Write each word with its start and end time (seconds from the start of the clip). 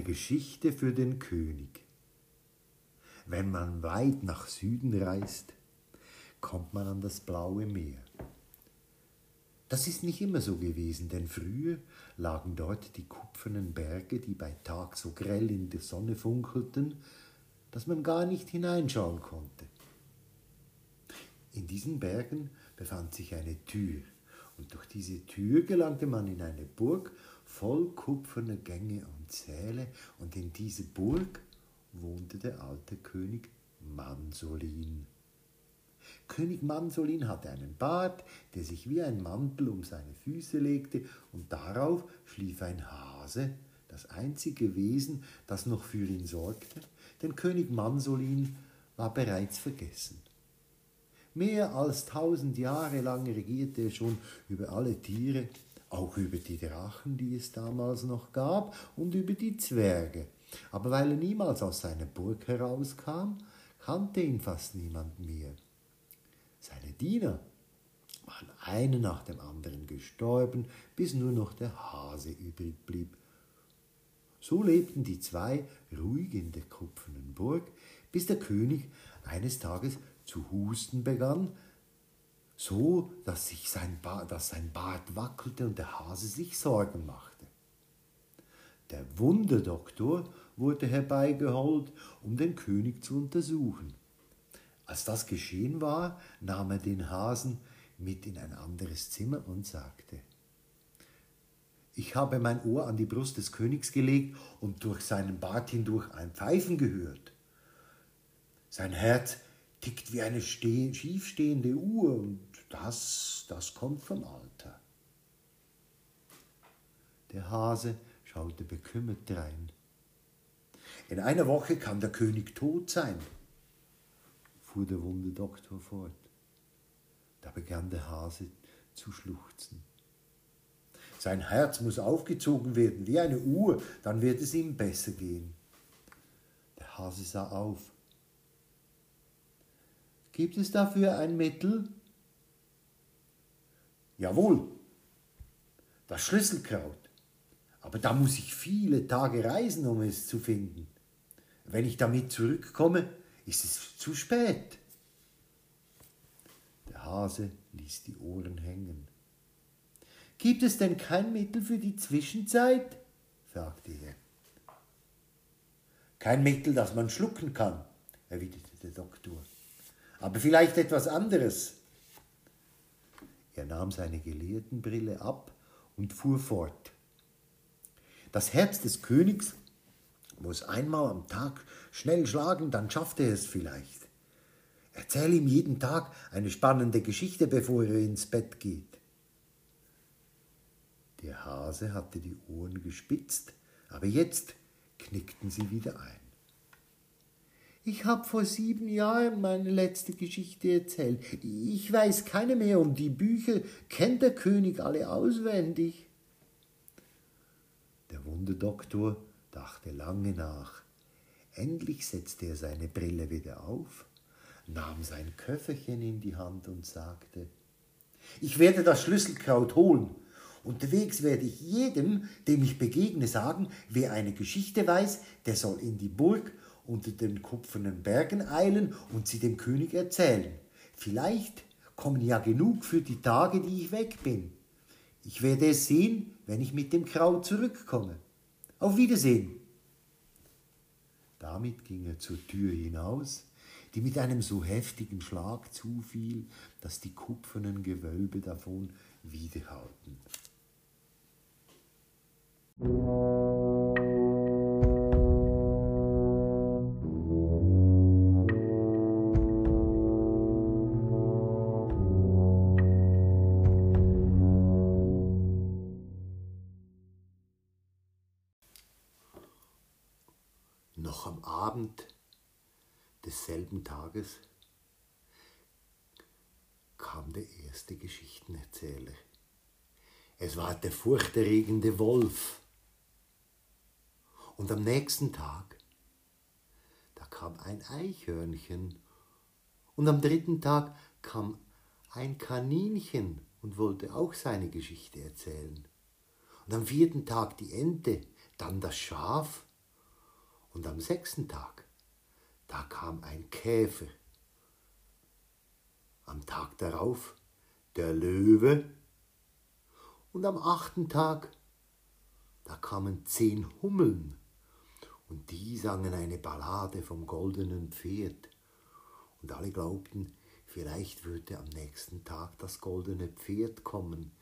Eine 0.00 0.08
Geschichte 0.08 0.72
für 0.72 0.94
den 0.94 1.18
König. 1.18 1.84
Wenn 3.26 3.50
man 3.50 3.82
weit 3.82 4.22
nach 4.22 4.46
Süden 4.46 4.98
reist, 5.02 5.52
kommt 6.40 6.72
man 6.72 6.86
an 6.86 7.02
das 7.02 7.20
blaue 7.20 7.66
Meer. 7.66 8.02
Das 9.68 9.86
ist 9.88 10.02
nicht 10.02 10.22
immer 10.22 10.40
so 10.40 10.56
gewesen, 10.56 11.10
denn 11.10 11.28
früher 11.28 11.76
lagen 12.16 12.56
dort 12.56 12.96
die 12.96 13.04
kupfernen 13.04 13.74
Berge, 13.74 14.20
die 14.20 14.32
bei 14.32 14.56
Tag 14.64 14.96
so 14.96 15.10
grell 15.10 15.50
in 15.50 15.68
der 15.68 15.82
Sonne 15.82 16.16
funkelten, 16.16 16.94
dass 17.70 17.86
man 17.86 18.02
gar 18.02 18.24
nicht 18.24 18.48
hineinschauen 18.48 19.20
konnte. 19.20 19.66
In 21.52 21.66
diesen 21.66 22.00
Bergen 22.00 22.48
befand 22.74 23.12
sich 23.12 23.34
eine 23.34 23.62
Tür, 23.66 24.00
und 24.60 24.74
durch 24.74 24.84
diese 24.86 25.24
Tür 25.24 25.62
gelangte 25.62 26.06
man 26.06 26.26
in 26.26 26.42
eine 26.42 26.66
Burg 26.66 27.12
voll 27.46 27.92
kupferner 27.94 28.56
Gänge 28.56 29.06
und 29.06 29.32
Säle, 29.32 29.86
und 30.18 30.36
in 30.36 30.52
diese 30.52 30.84
Burg 30.84 31.40
wohnte 31.94 32.36
der 32.36 32.62
alte 32.62 32.96
König 32.96 33.48
Mansolin. 33.80 35.06
König 36.28 36.62
Mansolin 36.62 37.26
hatte 37.26 37.48
einen 37.48 37.74
Bart, 37.78 38.22
der 38.54 38.62
sich 38.62 38.88
wie 38.90 39.00
ein 39.00 39.22
Mantel 39.22 39.70
um 39.70 39.82
seine 39.82 40.12
Füße 40.14 40.58
legte, 40.58 41.06
und 41.32 41.50
darauf 41.50 42.04
schlief 42.26 42.60
ein 42.60 42.90
Hase, 42.90 43.54
das 43.88 44.10
einzige 44.10 44.76
Wesen, 44.76 45.24
das 45.46 45.64
noch 45.64 45.84
für 45.84 46.04
ihn 46.04 46.26
sorgte, 46.26 46.80
denn 47.22 47.34
König 47.34 47.70
Mansolin 47.70 48.56
war 48.96 49.14
bereits 49.14 49.56
vergessen. 49.56 50.20
Mehr 51.34 51.74
als 51.74 52.06
tausend 52.06 52.58
Jahre 52.58 53.00
lang 53.00 53.24
regierte 53.24 53.82
er 53.82 53.90
schon 53.90 54.18
über 54.48 54.70
alle 54.70 55.00
Tiere, 55.00 55.48
auch 55.88 56.16
über 56.16 56.38
die 56.38 56.58
Drachen, 56.58 57.16
die 57.16 57.36
es 57.36 57.52
damals 57.52 58.02
noch 58.02 58.32
gab, 58.32 58.74
und 58.96 59.14
über 59.14 59.34
die 59.34 59.56
Zwerge. 59.56 60.26
Aber 60.72 60.90
weil 60.90 61.10
er 61.10 61.16
niemals 61.16 61.62
aus 61.62 61.80
seiner 61.82 62.06
Burg 62.06 62.48
herauskam, 62.48 63.38
kannte 63.78 64.20
ihn 64.20 64.40
fast 64.40 64.74
niemand 64.74 65.18
mehr. 65.20 65.52
Seine 66.60 66.92
Diener 66.92 67.38
waren 68.26 68.48
einer 68.60 68.98
nach 68.98 69.24
dem 69.24 69.40
anderen 69.40 69.86
gestorben, 69.86 70.66
bis 70.96 71.14
nur 71.14 71.32
noch 71.32 71.52
der 71.52 71.74
Hase 71.92 72.30
übrig 72.30 72.74
blieb. 72.86 73.16
So 74.40 74.62
lebten 74.62 75.04
die 75.04 75.20
zwei 75.20 75.66
ruhig 75.96 76.34
in 76.34 76.52
der 76.52 76.62
kupfernen 76.62 77.34
Burg, 77.34 77.70
bis 78.10 78.26
der 78.26 78.38
König 78.38 78.88
eines 79.24 79.58
Tages 79.58 79.98
zu 80.24 80.50
husten 80.50 81.04
begann, 81.04 81.52
so 82.56 83.12
dass, 83.24 83.48
sich 83.48 83.70
sein, 83.70 83.98
Bart, 84.02 84.30
dass 84.30 84.50
sein 84.50 84.70
Bart 84.72 85.16
wackelte 85.16 85.66
und 85.66 85.78
der 85.78 85.98
Hase 85.98 86.28
sich 86.28 86.58
Sorgen 86.58 87.06
machte. 87.06 87.46
Der 88.90 89.06
Wunderdoktor 89.18 90.28
wurde 90.56 90.86
herbeigeholt, 90.86 91.92
um 92.22 92.36
den 92.36 92.56
König 92.56 93.02
zu 93.04 93.16
untersuchen. 93.16 93.94
Als 94.84 95.04
das 95.04 95.26
geschehen 95.26 95.80
war, 95.80 96.20
nahm 96.40 96.72
er 96.72 96.78
den 96.78 97.08
Hasen 97.08 97.58
mit 97.98 98.26
in 98.26 98.36
ein 98.36 98.52
anderes 98.52 99.10
Zimmer 99.10 99.46
und 99.46 99.66
sagte, 99.66 100.20
ich 101.94 102.16
habe 102.16 102.38
mein 102.38 102.62
Ohr 102.64 102.86
an 102.86 102.96
die 102.96 103.06
Brust 103.06 103.36
des 103.36 103.52
Königs 103.52 103.92
gelegt 103.92 104.36
und 104.60 104.82
durch 104.84 105.02
seinen 105.02 105.38
Bart 105.38 105.70
hindurch 105.70 106.10
ein 106.14 106.30
Pfeifen 106.32 106.78
gehört. 106.78 107.32
Sein 108.68 108.92
Herz 108.92 109.38
tickt 109.80 110.12
wie 110.12 110.22
eine 110.22 110.40
schiefstehende 110.40 111.74
Uhr 111.74 112.14
und 112.14 112.40
das, 112.68 113.46
das 113.48 113.74
kommt 113.74 114.02
vom 114.02 114.24
Alter. 114.24 114.78
Der 117.32 117.50
Hase 117.50 117.96
schaute 118.24 118.64
bekümmert 118.64 119.28
drein. 119.28 119.70
In 121.08 121.20
einer 121.20 121.46
Woche 121.46 121.76
kann 121.76 122.00
der 122.00 122.10
König 122.10 122.54
tot 122.54 122.90
sein 122.90 123.18
fuhr 124.72 124.86
der 124.86 125.02
wunde 125.02 125.30
Doktor 125.30 125.80
fort. 125.80 126.12
Da 127.42 127.50
begann 127.50 127.90
der 127.90 128.08
Hase 128.08 128.46
zu 128.94 129.10
schluchzen. 129.10 129.82
Sein 131.18 131.48
Herz 131.48 131.80
muss 131.80 131.98
aufgezogen 131.98 132.76
werden 132.76 133.06
wie 133.06 133.20
eine 133.20 133.38
Uhr, 133.38 133.82
dann 134.02 134.22
wird 134.22 134.40
es 134.40 134.54
ihm 134.54 134.76
besser 134.76 135.12
gehen. 135.12 135.54
Der 136.78 136.98
Hase 136.98 137.24
sah 137.24 137.48
auf. 137.48 137.80
Gibt 140.32 140.56
es 140.56 140.70
dafür 140.70 141.18
ein 141.18 141.36
Mittel? 141.36 141.88
Jawohl, 144.18 144.68
das 146.06 146.22
Schlüsselkraut. 146.22 146.96
Aber 147.80 147.98
da 147.98 148.12
muss 148.12 148.38
ich 148.38 148.54
viele 148.54 149.06
Tage 149.06 149.44
reisen, 149.44 149.86
um 149.86 150.02
es 150.02 150.26
zu 150.26 150.38
finden. 150.38 150.86
Wenn 151.64 151.86
ich 151.86 151.96
damit 151.96 152.30
zurückkomme, 152.30 153.08
ist 153.46 153.64
es 153.64 153.96
zu 153.96 154.14
spät. 154.14 154.78
Der 156.88 157.04
Hase 157.04 157.50
ließ 157.72 158.04
die 158.04 158.16
Ohren 158.18 158.58
hängen. 158.58 159.08
Gibt 160.38 160.62
es 160.62 160.78
denn 160.78 160.96
kein 160.96 161.32
Mittel 161.32 161.62
für 161.62 161.78
die 161.78 161.96
Zwischenzeit? 161.96 162.96
fragte 163.52 163.92
er. 163.92 164.14
Kein 166.18 166.42
Mittel, 166.42 166.74
das 166.74 166.94
man 166.94 167.08
schlucken 167.08 167.54
kann, 167.54 167.84
erwiderte 168.28 168.76
der 168.82 168.90
Doktor. 168.90 169.42
Aber 170.20 170.38
vielleicht 170.38 170.76
etwas 170.78 171.08
anderes. 171.08 171.74
Er 173.54 173.64
nahm 173.64 173.90
seine 173.90 174.20
Gelehrtenbrille 174.20 175.20
ab 175.20 175.50
und 175.96 176.12
fuhr 176.12 176.38
fort. 176.38 176.92
Das 178.30 178.54
Herz 178.54 178.80
des 178.80 179.02
Königs 179.02 179.54
muss 180.38 180.62
einmal 180.62 181.10
am 181.10 181.26
Tag 181.26 181.64
schnell 181.90 182.26
schlagen, 182.26 182.70
dann 182.70 182.90
schafft 182.90 183.20
er 183.20 183.32
es 183.32 183.46
vielleicht. 183.46 184.08
Erzähl 184.92 185.34
ihm 185.34 185.46
jeden 185.46 185.78
Tag 185.80 186.14
eine 186.30 186.50
spannende 186.50 187.00
Geschichte, 187.00 187.46
bevor 187.46 187.84
er 187.84 187.98
ins 187.98 188.26
Bett 188.26 188.60
geht. 188.60 188.98
Der 191.22 191.44
Hase 191.44 191.92
hatte 191.92 192.20
die 192.20 192.38
Ohren 192.48 192.82
gespitzt, 192.82 193.52
aber 193.88 194.06
jetzt 194.06 194.54
knickten 194.98 195.50
sie 195.50 195.70
wieder 195.70 195.98
ein. 196.00 196.19
Ich 197.84 198.04
habe 198.04 198.28
vor 198.28 198.44
sieben 198.44 198.88
Jahren 198.88 199.40
meine 199.40 199.70
letzte 199.70 200.12
Geschichte 200.12 200.70
erzählt. 200.70 201.20
Ich 201.42 201.90
weiß 201.90 202.26
keine 202.26 202.54
mehr 202.54 202.78
und 202.78 202.98
die 202.98 203.08
Bücher 203.08 203.60
kennt 203.88 204.20
der 204.20 204.34
König 204.34 204.80
alle 204.80 205.08
auswendig. 205.08 206.06
Der 208.10 208.22
Wunderdoktor 208.26 209.16
dachte 209.50 209.92
lange 209.92 210.32
nach. 210.32 210.82
Endlich 211.54 212.06
setzte 212.06 212.46
er 212.46 212.56
seine 212.56 212.86
Brille 212.86 213.30
wieder 213.30 213.64
auf, 213.64 214.04
nahm 214.66 215.02
sein 215.02 215.32
Köfferchen 215.38 216.02
in 216.02 216.20
die 216.20 216.36
Hand 216.36 216.68
und 216.68 216.84
sagte, 216.84 217.46
ich 218.42 218.58
werde 218.58 218.82
das 218.82 219.02
Schlüsselkraut 219.02 219.74
holen. 219.74 220.14
Unterwegs 220.62 221.22
werde 221.22 221.46
ich 221.46 221.60
jedem, 221.62 222.28
dem 222.46 222.62
ich 222.62 222.78
begegne, 222.78 223.26
sagen, 223.26 223.68
wer 223.88 224.12
eine 224.12 224.32
Geschichte 224.32 224.86
weiß, 224.86 225.20
der 225.46 225.56
soll 225.56 225.80
in 225.80 225.96
die 225.96 226.08
Burg 226.08 226.52
unter 226.90 227.12
den 227.12 227.42
kupfernen 227.42 228.02
Bergen 228.02 228.42
eilen 228.42 228.94
und 229.12 229.28
sie 229.28 229.38
dem 229.38 229.56
König 229.56 229.94
erzählen. 229.94 230.52
Vielleicht 230.94 231.64
kommen 231.94 232.20
ja 232.20 232.38
genug 232.38 232.84
für 232.84 233.00
die 233.00 233.22
Tage, 233.22 233.60
die 233.60 233.82
ich 233.82 233.92
weg 233.92 234.22
bin. 234.22 234.52
Ich 235.24 235.42
werde 235.42 235.68
es 235.68 235.86
sehen, 235.86 236.34
wenn 236.46 236.60
ich 236.60 236.72
mit 236.72 236.92
dem 236.92 237.04
Kraut 237.04 237.46
zurückkomme. 237.46 238.16
Auf 238.78 238.96
Wiedersehen. 238.96 239.52
Damit 241.38 241.84
ging 241.84 242.06
er 242.06 242.18
zur 242.18 242.44
Tür 242.46 242.72
hinaus, 242.72 243.44
die 243.94 244.00
mit 244.00 244.18
einem 244.18 244.42
so 244.42 244.64
heftigen 244.64 245.20
Schlag 245.20 245.72
zufiel, 245.72 246.46
dass 246.80 247.00
die 247.00 247.12
kupfernen 247.12 247.82
Gewölbe 247.82 248.40
davon 248.40 248.90
widerhallten. 249.22 250.16
Abend 271.70 272.04
desselben 273.24 273.84
Tages 273.84 274.40
kam 276.98 277.32
der 277.32 277.48
erste 277.64 277.94
Geschichtenerzähler. 277.94 279.12
Es 280.38 280.56
war 280.56 280.74
der 280.74 280.90
furchterregende 280.90 282.00
Wolf. 282.00 282.60
Und 284.56 284.72
am 284.72 284.82
nächsten 284.82 285.32
Tag, 285.32 285.78
da 287.14 287.24
kam 287.26 287.56
ein 287.60 287.84
Eichhörnchen. 287.84 288.98
Und 289.94 290.08
am 290.08 290.20
dritten 290.20 290.60
Tag 290.60 290.96
kam 291.22 291.56
ein 292.10 292.36
Kaninchen 292.36 293.46
und 293.62 293.78
wollte 293.78 294.12
auch 294.12 294.34
seine 294.34 294.70
Geschichte 294.70 295.22
erzählen. 295.22 295.86
Und 296.66 296.74
am 296.74 296.86
vierten 296.86 297.26
Tag 297.26 297.58
die 297.58 297.72
Ente, 297.72 298.22
dann 298.58 298.80
das 298.80 298.96
Schaf 298.96 299.64
Und 300.72 300.86
am 300.86 301.00
sechsten 301.00 301.48
Tag, 301.48 301.84
da 302.68 302.82
kam 302.84 303.22
ein 303.24 303.50
Käfer. 303.50 304.06
Am 306.26 306.46
Tag 306.46 306.78
darauf 306.78 307.34
der 307.96 308.14
Löwe. 308.14 308.84
Und 310.32 310.44
am 310.44 310.58
achten 310.58 311.08
Tag, 311.08 311.50
da 312.64 312.76
kamen 312.76 313.26
zehn 313.26 313.66
Hummeln. 313.82 314.38
Und 315.28 315.50
die 315.50 315.76
sangen 315.76 316.14
eine 316.14 316.38
Ballade 316.38 317.02
vom 317.02 317.26
goldenen 317.26 317.90
Pferd. 317.90 318.48
Und 319.42 319.52
alle 319.52 319.70
glaubten, 319.70 320.36
vielleicht 320.66 321.24
würde 321.24 321.58
am 321.58 321.64
nächsten 321.66 322.24
Tag 322.24 322.58
das 322.58 322.80
goldene 322.80 323.28
Pferd 323.28 323.82
kommen, 323.84 324.32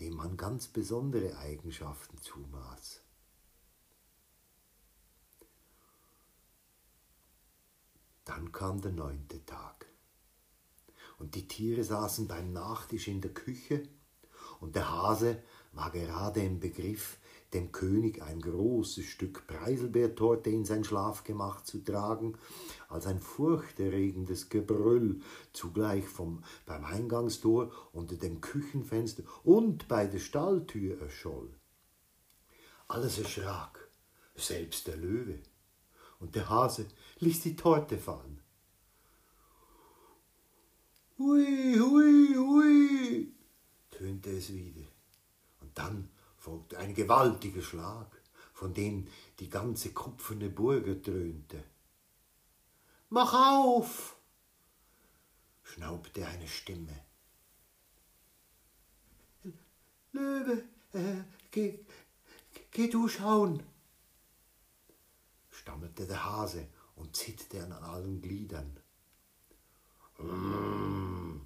dem 0.00 0.14
man 0.14 0.36
ganz 0.36 0.68
besondere 0.68 1.36
Eigenschaften 1.38 2.18
zumaß. 2.18 3.01
Dann 8.42 8.50
kam 8.50 8.80
der 8.80 8.90
neunte 8.90 9.46
Tag. 9.46 9.86
Und 11.20 11.36
die 11.36 11.46
Tiere 11.46 11.84
saßen 11.84 12.26
beim 12.26 12.52
Nachtisch 12.52 13.06
in 13.06 13.20
der 13.20 13.32
Küche, 13.32 13.84
und 14.58 14.74
der 14.74 14.90
Hase 14.90 15.40
war 15.70 15.92
gerade 15.92 16.42
im 16.42 16.58
Begriff, 16.58 17.18
dem 17.54 17.70
König 17.70 18.20
ein 18.20 18.40
großes 18.40 19.04
Stück 19.04 19.46
Preiselbeertorte 19.46 20.50
in 20.50 20.64
sein 20.64 20.82
Schlafgemach 20.82 21.62
zu 21.62 21.84
tragen, 21.84 22.36
als 22.88 23.06
ein 23.06 23.20
furchterregendes 23.20 24.48
Gebrüll 24.48 25.20
zugleich 25.52 26.08
vom, 26.08 26.42
beim 26.66 26.84
Eingangstor, 26.84 27.70
unter 27.92 28.16
dem 28.16 28.40
Küchenfenster 28.40 29.22
und 29.44 29.86
bei 29.86 30.08
der 30.08 30.18
Stalltür 30.18 31.00
erscholl. 31.00 31.54
Alles 32.88 33.18
erschrak, 33.18 33.88
selbst 34.34 34.88
der 34.88 34.96
Löwe, 34.96 35.38
und 36.22 36.36
der 36.36 36.48
Hase 36.48 36.86
ließ 37.18 37.40
die 37.42 37.56
Torte 37.56 37.98
fallen. 37.98 38.40
Hui, 41.18 41.76
hui, 41.78 42.34
hui, 42.36 43.32
tönte 43.90 44.30
es 44.30 44.52
wieder, 44.52 44.86
und 45.60 45.76
dann 45.76 46.08
folgte 46.36 46.78
ein 46.78 46.94
gewaltiger 46.94 47.60
Schlag, 47.60 48.22
von 48.54 48.72
dem 48.72 49.08
die 49.40 49.50
ganze 49.50 49.92
kupferne 49.92 50.48
Burg 50.48 51.02
dröhnte. 51.02 51.64
Mach 53.10 53.34
auf! 53.34 54.16
schnaubte 55.64 56.26
eine 56.26 56.46
Stimme. 56.46 57.04
Löwe, 60.12 60.64
äh, 60.92 61.24
geh, 61.50 61.78
geh 62.70 62.88
du 62.88 63.08
schauen, 63.08 63.62
stammelte 65.62 66.06
der 66.06 66.24
Hase 66.24 66.66
und 66.96 67.14
zitterte 67.14 67.64
an 67.64 67.72
allen 67.72 68.20
Gliedern. 68.20 68.76
Mm, 70.18 71.40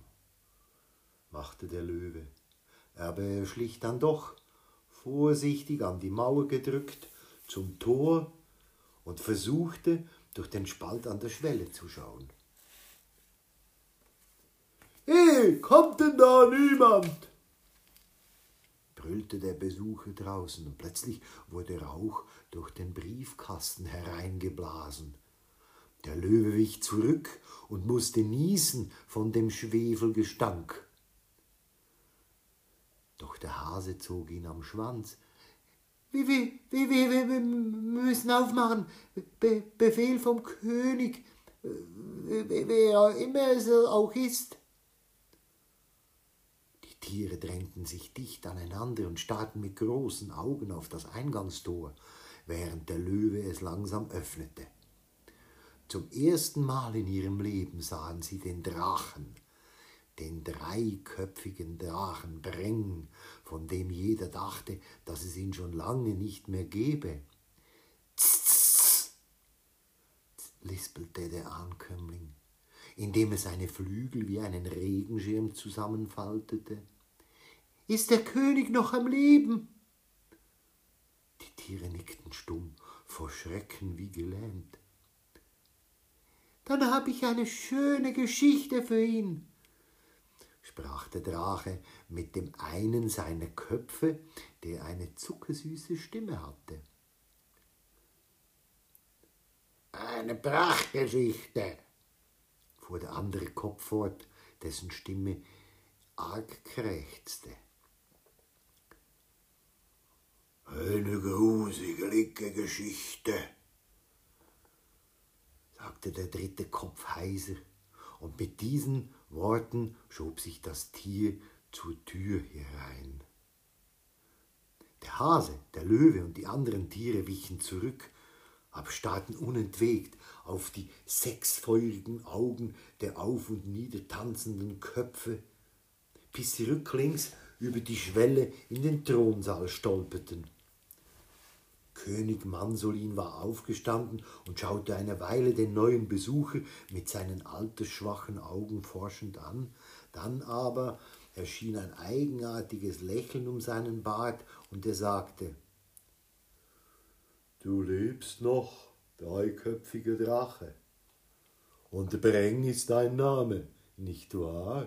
machte 1.31 1.69
der 1.69 1.83
Löwe, 1.83 2.27
aber 2.97 3.23
er 3.23 3.45
schlich 3.45 3.79
dann 3.79 4.01
doch 4.01 4.35
vorsichtig 4.89 5.83
an 5.83 6.01
die 6.01 6.11
Mauer 6.11 6.49
gedrückt 6.49 7.11
zum 7.47 7.79
Tor 7.79 8.33
und 9.05 9.21
versuchte, 9.21 10.09
durch 10.33 10.49
den 10.49 10.67
Spalt 10.67 11.07
an 11.07 11.21
der 11.21 11.29
Schwelle 11.29 11.71
zu 11.71 11.89
schauen. 11.89 12.29
Hey, 15.05 15.61
kommt 15.61 16.01
denn 16.01 16.17
da 16.19 16.49
niemand? 16.51 17.29
Brüllte 18.97 19.39
der 19.39 19.55
Besucher 19.55 20.11
draußen, 20.11 20.67
und 20.67 20.79
plötzlich 20.79 21.21
wurde 21.49 21.81
Rauch 21.81 22.25
durch 22.51 22.71
den 22.73 22.93
Briefkasten 22.93 23.87
hereingeblasen. 23.87 25.15
Der 26.05 26.17
Löwe 26.17 26.55
wich 26.55 26.83
zurück 26.83 27.29
und 27.69 27.87
musste 27.87 28.21
niesen 28.21 28.91
von 29.07 29.33
dem 29.33 29.51
Schwefelgestank. 29.51 30.85
Doch 33.19 33.37
der 33.39 33.65
Hase 33.65 33.99
zog 33.99 34.31
ihn 34.31 34.47
am 34.47 34.63
Schwanz. 34.63 35.17
Wie, 36.13 36.27
wie, 36.29 36.61
wie, 36.71 36.91
wie, 36.91 37.11
wir 37.11 37.41
müssen 37.41 38.31
aufmachen. 38.31 38.87
Be 39.41 39.63
Befehl 39.77 40.19
vom 40.19 40.43
König, 40.43 41.25
wer 41.63 43.17
immer 43.17 43.51
es 43.53 43.71
auch 43.71 44.15
ist. 44.15 44.57
Tiere 47.07 47.39
drängten 47.39 47.87
sich 47.87 48.13
dicht 48.13 48.49
aneinander 48.49 49.07
und 49.07 49.21
starrten 49.21 49.61
mit 49.61 49.77
großen 49.77 50.33
Augen 50.33 50.73
auf 50.73 50.89
das 50.89 51.07
Eingangstor, 51.07 51.95
während 52.47 52.89
der 52.89 52.99
Löwe 52.99 53.43
es 53.43 53.61
langsam 53.61 54.11
öffnete. 54.11 54.67
Zum 55.87 56.11
ersten 56.11 56.65
Mal 56.65 56.97
in 56.97 57.07
ihrem 57.07 57.41
Leben 57.41 57.81
sahen 57.81 58.23
sie 58.23 58.39
den 58.39 58.65
Drachen, 58.65 59.37
den 60.19 60.43
dreiköpfigen 60.43 61.79
Drachen 61.79 62.43
Breng, 62.43 63.07
von 63.45 63.69
dem 63.69 63.91
jeder 63.91 64.27
dachte, 64.27 64.81
dass 65.05 65.23
es 65.23 65.37
ihn 65.37 65.53
schon 65.53 65.75
lange 65.75 66.13
nicht 66.15 66.49
mehr 66.49 66.65
gebe. 66.65 67.21
Tss, 68.17 69.13
lispelte 70.63 71.29
der 71.29 71.53
Ankömmling, 71.53 72.35
indem 72.97 73.31
er 73.31 73.39
seine 73.39 73.69
Flügel 73.69 74.27
wie 74.27 74.41
einen 74.41 74.67
Regenschirm 74.67 75.55
zusammenfaltete. 75.55 76.83
Ist 77.89 78.11
der 78.11 78.25
König 78.25 78.71
noch 78.71 78.93
am 78.93 79.07
Leben? 79.07 79.69
Die 81.41 81.55
Tiere 81.55 81.89
nickten 81.89 82.33
stumm, 82.33 82.75
vor 83.05 83.31
Schrecken 83.31 83.97
wie 83.97 84.11
gelähmt. 84.11 84.79
Dann 86.65 86.91
habe 86.91 87.11
ich 87.11 87.25
eine 87.25 87.47
schöne 87.47 88.13
Geschichte 88.13 88.83
für 88.83 89.05
ihn, 89.05 89.47
sprach 90.63 91.07
der 91.09 91.21
Drache 91.21 91.81
mit 92.09 92.35
dem 92.35 92.53
einen 92.59 93.09
seiner 93.09 93.47
Köpfe, 93.47 94.19
der 94.65 94.85
eine 94.85 95.15
zuckersüße 95.15 95.97
Stimme 95.97 96.45
hatte. 96.45 96.83
Eine 99.93 100.35
Prachtgeschichte, 100.35 101.79
fuhr 102.79 102.99
der 102.99 103.13
andere 103.13 103.47
Kopf 103.47 103.85
fort, 103.85 104.27
dessen 104.61 104.91
Stimme 104.91 105.41
arg 106.17 106.65
krächzte. 106.65 107.51
Eine 110.69 111.21
gruselige 111.21 112.51
Geschichte, 112.51 113.33
sagte 115.79 116.11
der 116.11 116.27
dritte 116.27 116.65
Kopf 116.65 117.07
heiser, 117.07 117.55
und 118.19 118.39
mit 118.41 118.61
diesen 118.61 119.15
Worten 119.31 119.97
schob 120.09 120.41
sich 120.41 120.61
das 120.61 120.91
Tier 120.91 121.39
zur 121.71 122.05
Tür 122.05 122.41
herein. 122.41 123.21
Der 125.03 125.21
Hase, 125.21 125.57
der 125.75 125.85
Löwe 125.85 126.25
und 126.25 126.37
die 126.37 126.47
anderen 126.47 126.91
Tiere 126.91 127.29
wichen 127.29 127.61
zurück, 127.61 128.11
aber 128.73 128.91
starrten 128.91 129.37
unentwegt 129.37 130.19
auf 130.45 130.71
die 130.71 130.91
sechs 131.07 131.59
feurigen 131.59 132.27
Augen 132.27 132.75
der 133.01 133.19
auf 133.19 133.51
und 133.51 133.69
nieder 133.69 134.07
tanzenden 134.09 134.81
Köpfe, 134.81 135.43
bis 136.33 136.57
sie 136.57 136.65
rücklings 136.65 137.33
über 137.61 137.79
die 137.79 137.97
Schwelle 137.97 138.53
in 138.69 138.83
den 138.83 139.05
Thronsaal 139.05 139.69
stolperten. 139.69 140.51
König 142.05 142.45
Mansolin 142.45 143.17
war 143.17 143.43
aufgestanden 143.43 144.23
und 144.47 144.61
schaute 144.61 144.95
eine 144.95 145.19
Weile 145.19 145.55
den 145.55 145.73
neuen 145.73 146.09
Besucher 146.09 146.61
mit 146.93 147.09
seinen 147.09 147.45
altersschwachen 147.45 148.39
Augen 148.39 148.83
forschend 148.83 149.39
an, 149.39 149.75
dann 150.13 150.43
aber 150.43 150.99
erschien 151.35 151.77
ein 151.77 151.93
eigenartiges 151.95 153.01
Lächeln 153.01 153.49
um 153.49 153.61
seinen 153.61 154.03
Bart 154.03 154.45
und 154.71 154.87
er 154.87 154.95
sagte 154.95 155.55
Du 157.61 157.83
lebst 157.83 158.43
noch, 158.43 158.93
dreiköpfiger 159.19 160.17
Drache, 160.17 160.75
und 161.91 162.21
Breng 162.21 162.65
ist 162.65 162.91
dein 162.91 163.17
Name, 163.17 163.67
nicht 163.97 164.35
wahr? 164.35 164.87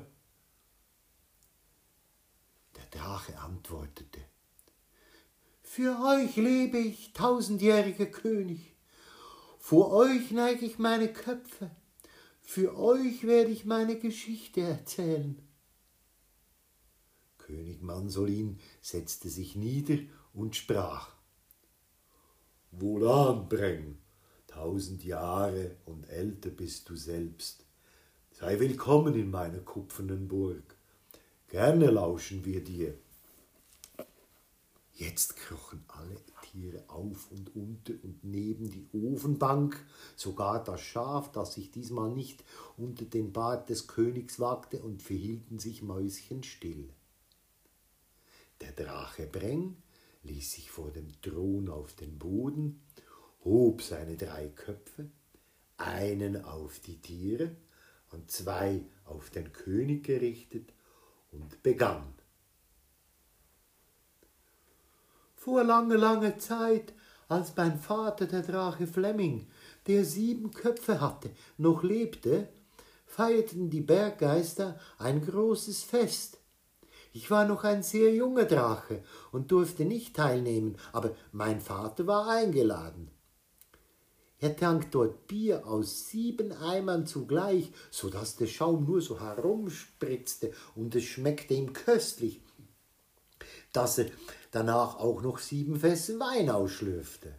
Der 2.77 2.85
Drache 2.99 3.37
antwortete 3.39 4.28
für 5.71 6.01
euch 6.03 6.35
lebe 6.35 6.79
ich, 6.79 7.13
tausendjähriger 7.13 8.07
König. 8.07 8.75
Vor 9.59 9.93
euch 9.93 10.31
neige 10.31 10.65
ich 10.65 10.79
meine 10.79 11.13
Köpfe. 11.13 11.69
Für 12.41 12.75
euch 12.75 13.23
werde 13.27 13.51
ich 13.51 13.65
meine 13.65 13.99
Geschichte 13.99 14.61
erzählen. 14.61 15.39
König 17.37 17.83
Mansolin 17.83 18.57
setzte 18.81 19.29
sich 19.29 19.55
nieder 19.55 19.99
und 20.33 20.55
sprach. 20.55 21.11
Wohlan, 22.71 23.47
Breng, 23.47 23.99
tausend 24.47 25.03
Jahre 25.03 25.77
und 25.85 26.09
älter 26.09 26.49
bist 26.49 26.89
du 26.89 26.95
selbst. 26.95 27.63
Sei 28.31 28.59
willkommen 28.59 29.13
in 29.13 29.29
meiner 29.29 29.59
kupfernen 29.59 30.29
Burg. 30.29 30.75
Gerne 31.47 31.91
lauschen 31.91 32.43
wir 32.43 32.63
dir. 32.63 32.97
Jetzt 34.99 35.37
krochen 35.37 35.81
alle 35.87 36.17
Tiere 36.41 36.83
auf 36.89 37.31
und 37.31 37.55
unter 37.55 37.93
und 38.03 38.21
neben 38.25 38.69
die 38.69 38.85
Ofenbank, 38.91 39.81
sogar 40.17 40.61
das 40.61 40.81
Schaf, 40.81 41.31
das 41.31 41.53
sich 41.53 41.71
diesmal 41.71 42.11
nicht 42.11 42.43
unter 42.75 43.05
den 43.05 43.31
Bart 43.31 43.69
des 43.69 43.87
Königs 43.87 44.41
wagte, 44.41 44.81
und 44.81 45.01
verhielten 45.01 45.57
sich 45.57 45.81
mäuschenstill. 45.81 46.89
Der 48.59 48.73
Drache 48.73 49.25
Breng 49.25 49.77
ließ 50.23 50.51
sich 50.51 50.69
vor 50.69 50.91
dem 50.91 51.09
Thron 51.21 51.69
auf 51.69 51.93
den 51.93 52.19
Boden, 52.19 52.81
hob 53.45 53.81
seine 53.81 54.17
drei 54.17 54.49
Köpfe, 54.49 55.09
einen 55.77 56.43
auf 56.43 56.77
die 56.81 56.99
Tiere 56.99 57.55
und 58.11 58.29
zwei 58.29 58.83
auf 59.05 59.29
den 59.29 59.53
König 59.53 60.03
gerichtet 60.03 60.73
und 61.31 61.63
begann. 61.63 62.18
Vor 65.39 65.63
lange, 65.63 65.95
lange 65.95 66.37
Zeit, 66.37 66.91
als 67.29 67.55
mein 67.55 67.79
Vater, 67.79 68.25
der 68.25 68.41
Drache 68.41 68.85
Flemming, 68.85 69.47
der 69.87 70.03
sieben 70.03 70.51
Köpfe 70.51 70.99
hatte, 70.99 71.29
noch 71.57 71.81
lebte, 71.81 72.49
feierten 73.05 73.69
die 73.69 73.79
Berggeister 73.79 74.77
ein 74.97 75.25
großes 75.25 75.83
Fest. 75.83 76.39
Ich 77.13 77.31
war 77.31 77.45
noch 77.45 77.63
ein 77.63 77.83
sehr 77.83 78.13
junger 78.13 78.43
Drache 78.43 79.01
und 79.31 79.49
durfte 79.53 79.85
nicht 79.85 80.13
teilnehmen, 80.13 80.75
aber 80.91 81.15
mein 81.31 81.61
Vater 81.61 82.05
war 82.05 82.27
eingeladen. 82.27 83.09
Er 84.39 84.57
trank 84.57 84.91
dort 84.91 85.27
Bier 85.27 85.65
aus 85.65 86.09
sieben 86.09 86.51
Eimern 86.51 87.07
zugleich, 87.07 87.71
so 87.91 88.09
dass 88.09 88.35
der 88.35 88.47
Schaum 88.47 88.83
nur 88.83 89.01
so 89.01 89.21
herumspritzte, 89.21 90.51
und 90.75 90.95
es 90.95 91.05
schmeckte 91.05 91.53
ihm 91.53 91.71
köstlich, 91.71 92.41
dass 93.71 93.99
er 93.99 94.07
danach 94.51 94.97
auch 94.97 95.21
noch 95.21 95.39
sieben 95.39 95.79
Fässer 95.79 96.19
Wein 96.19 96.49
ausschlürfte. 96.49 97.33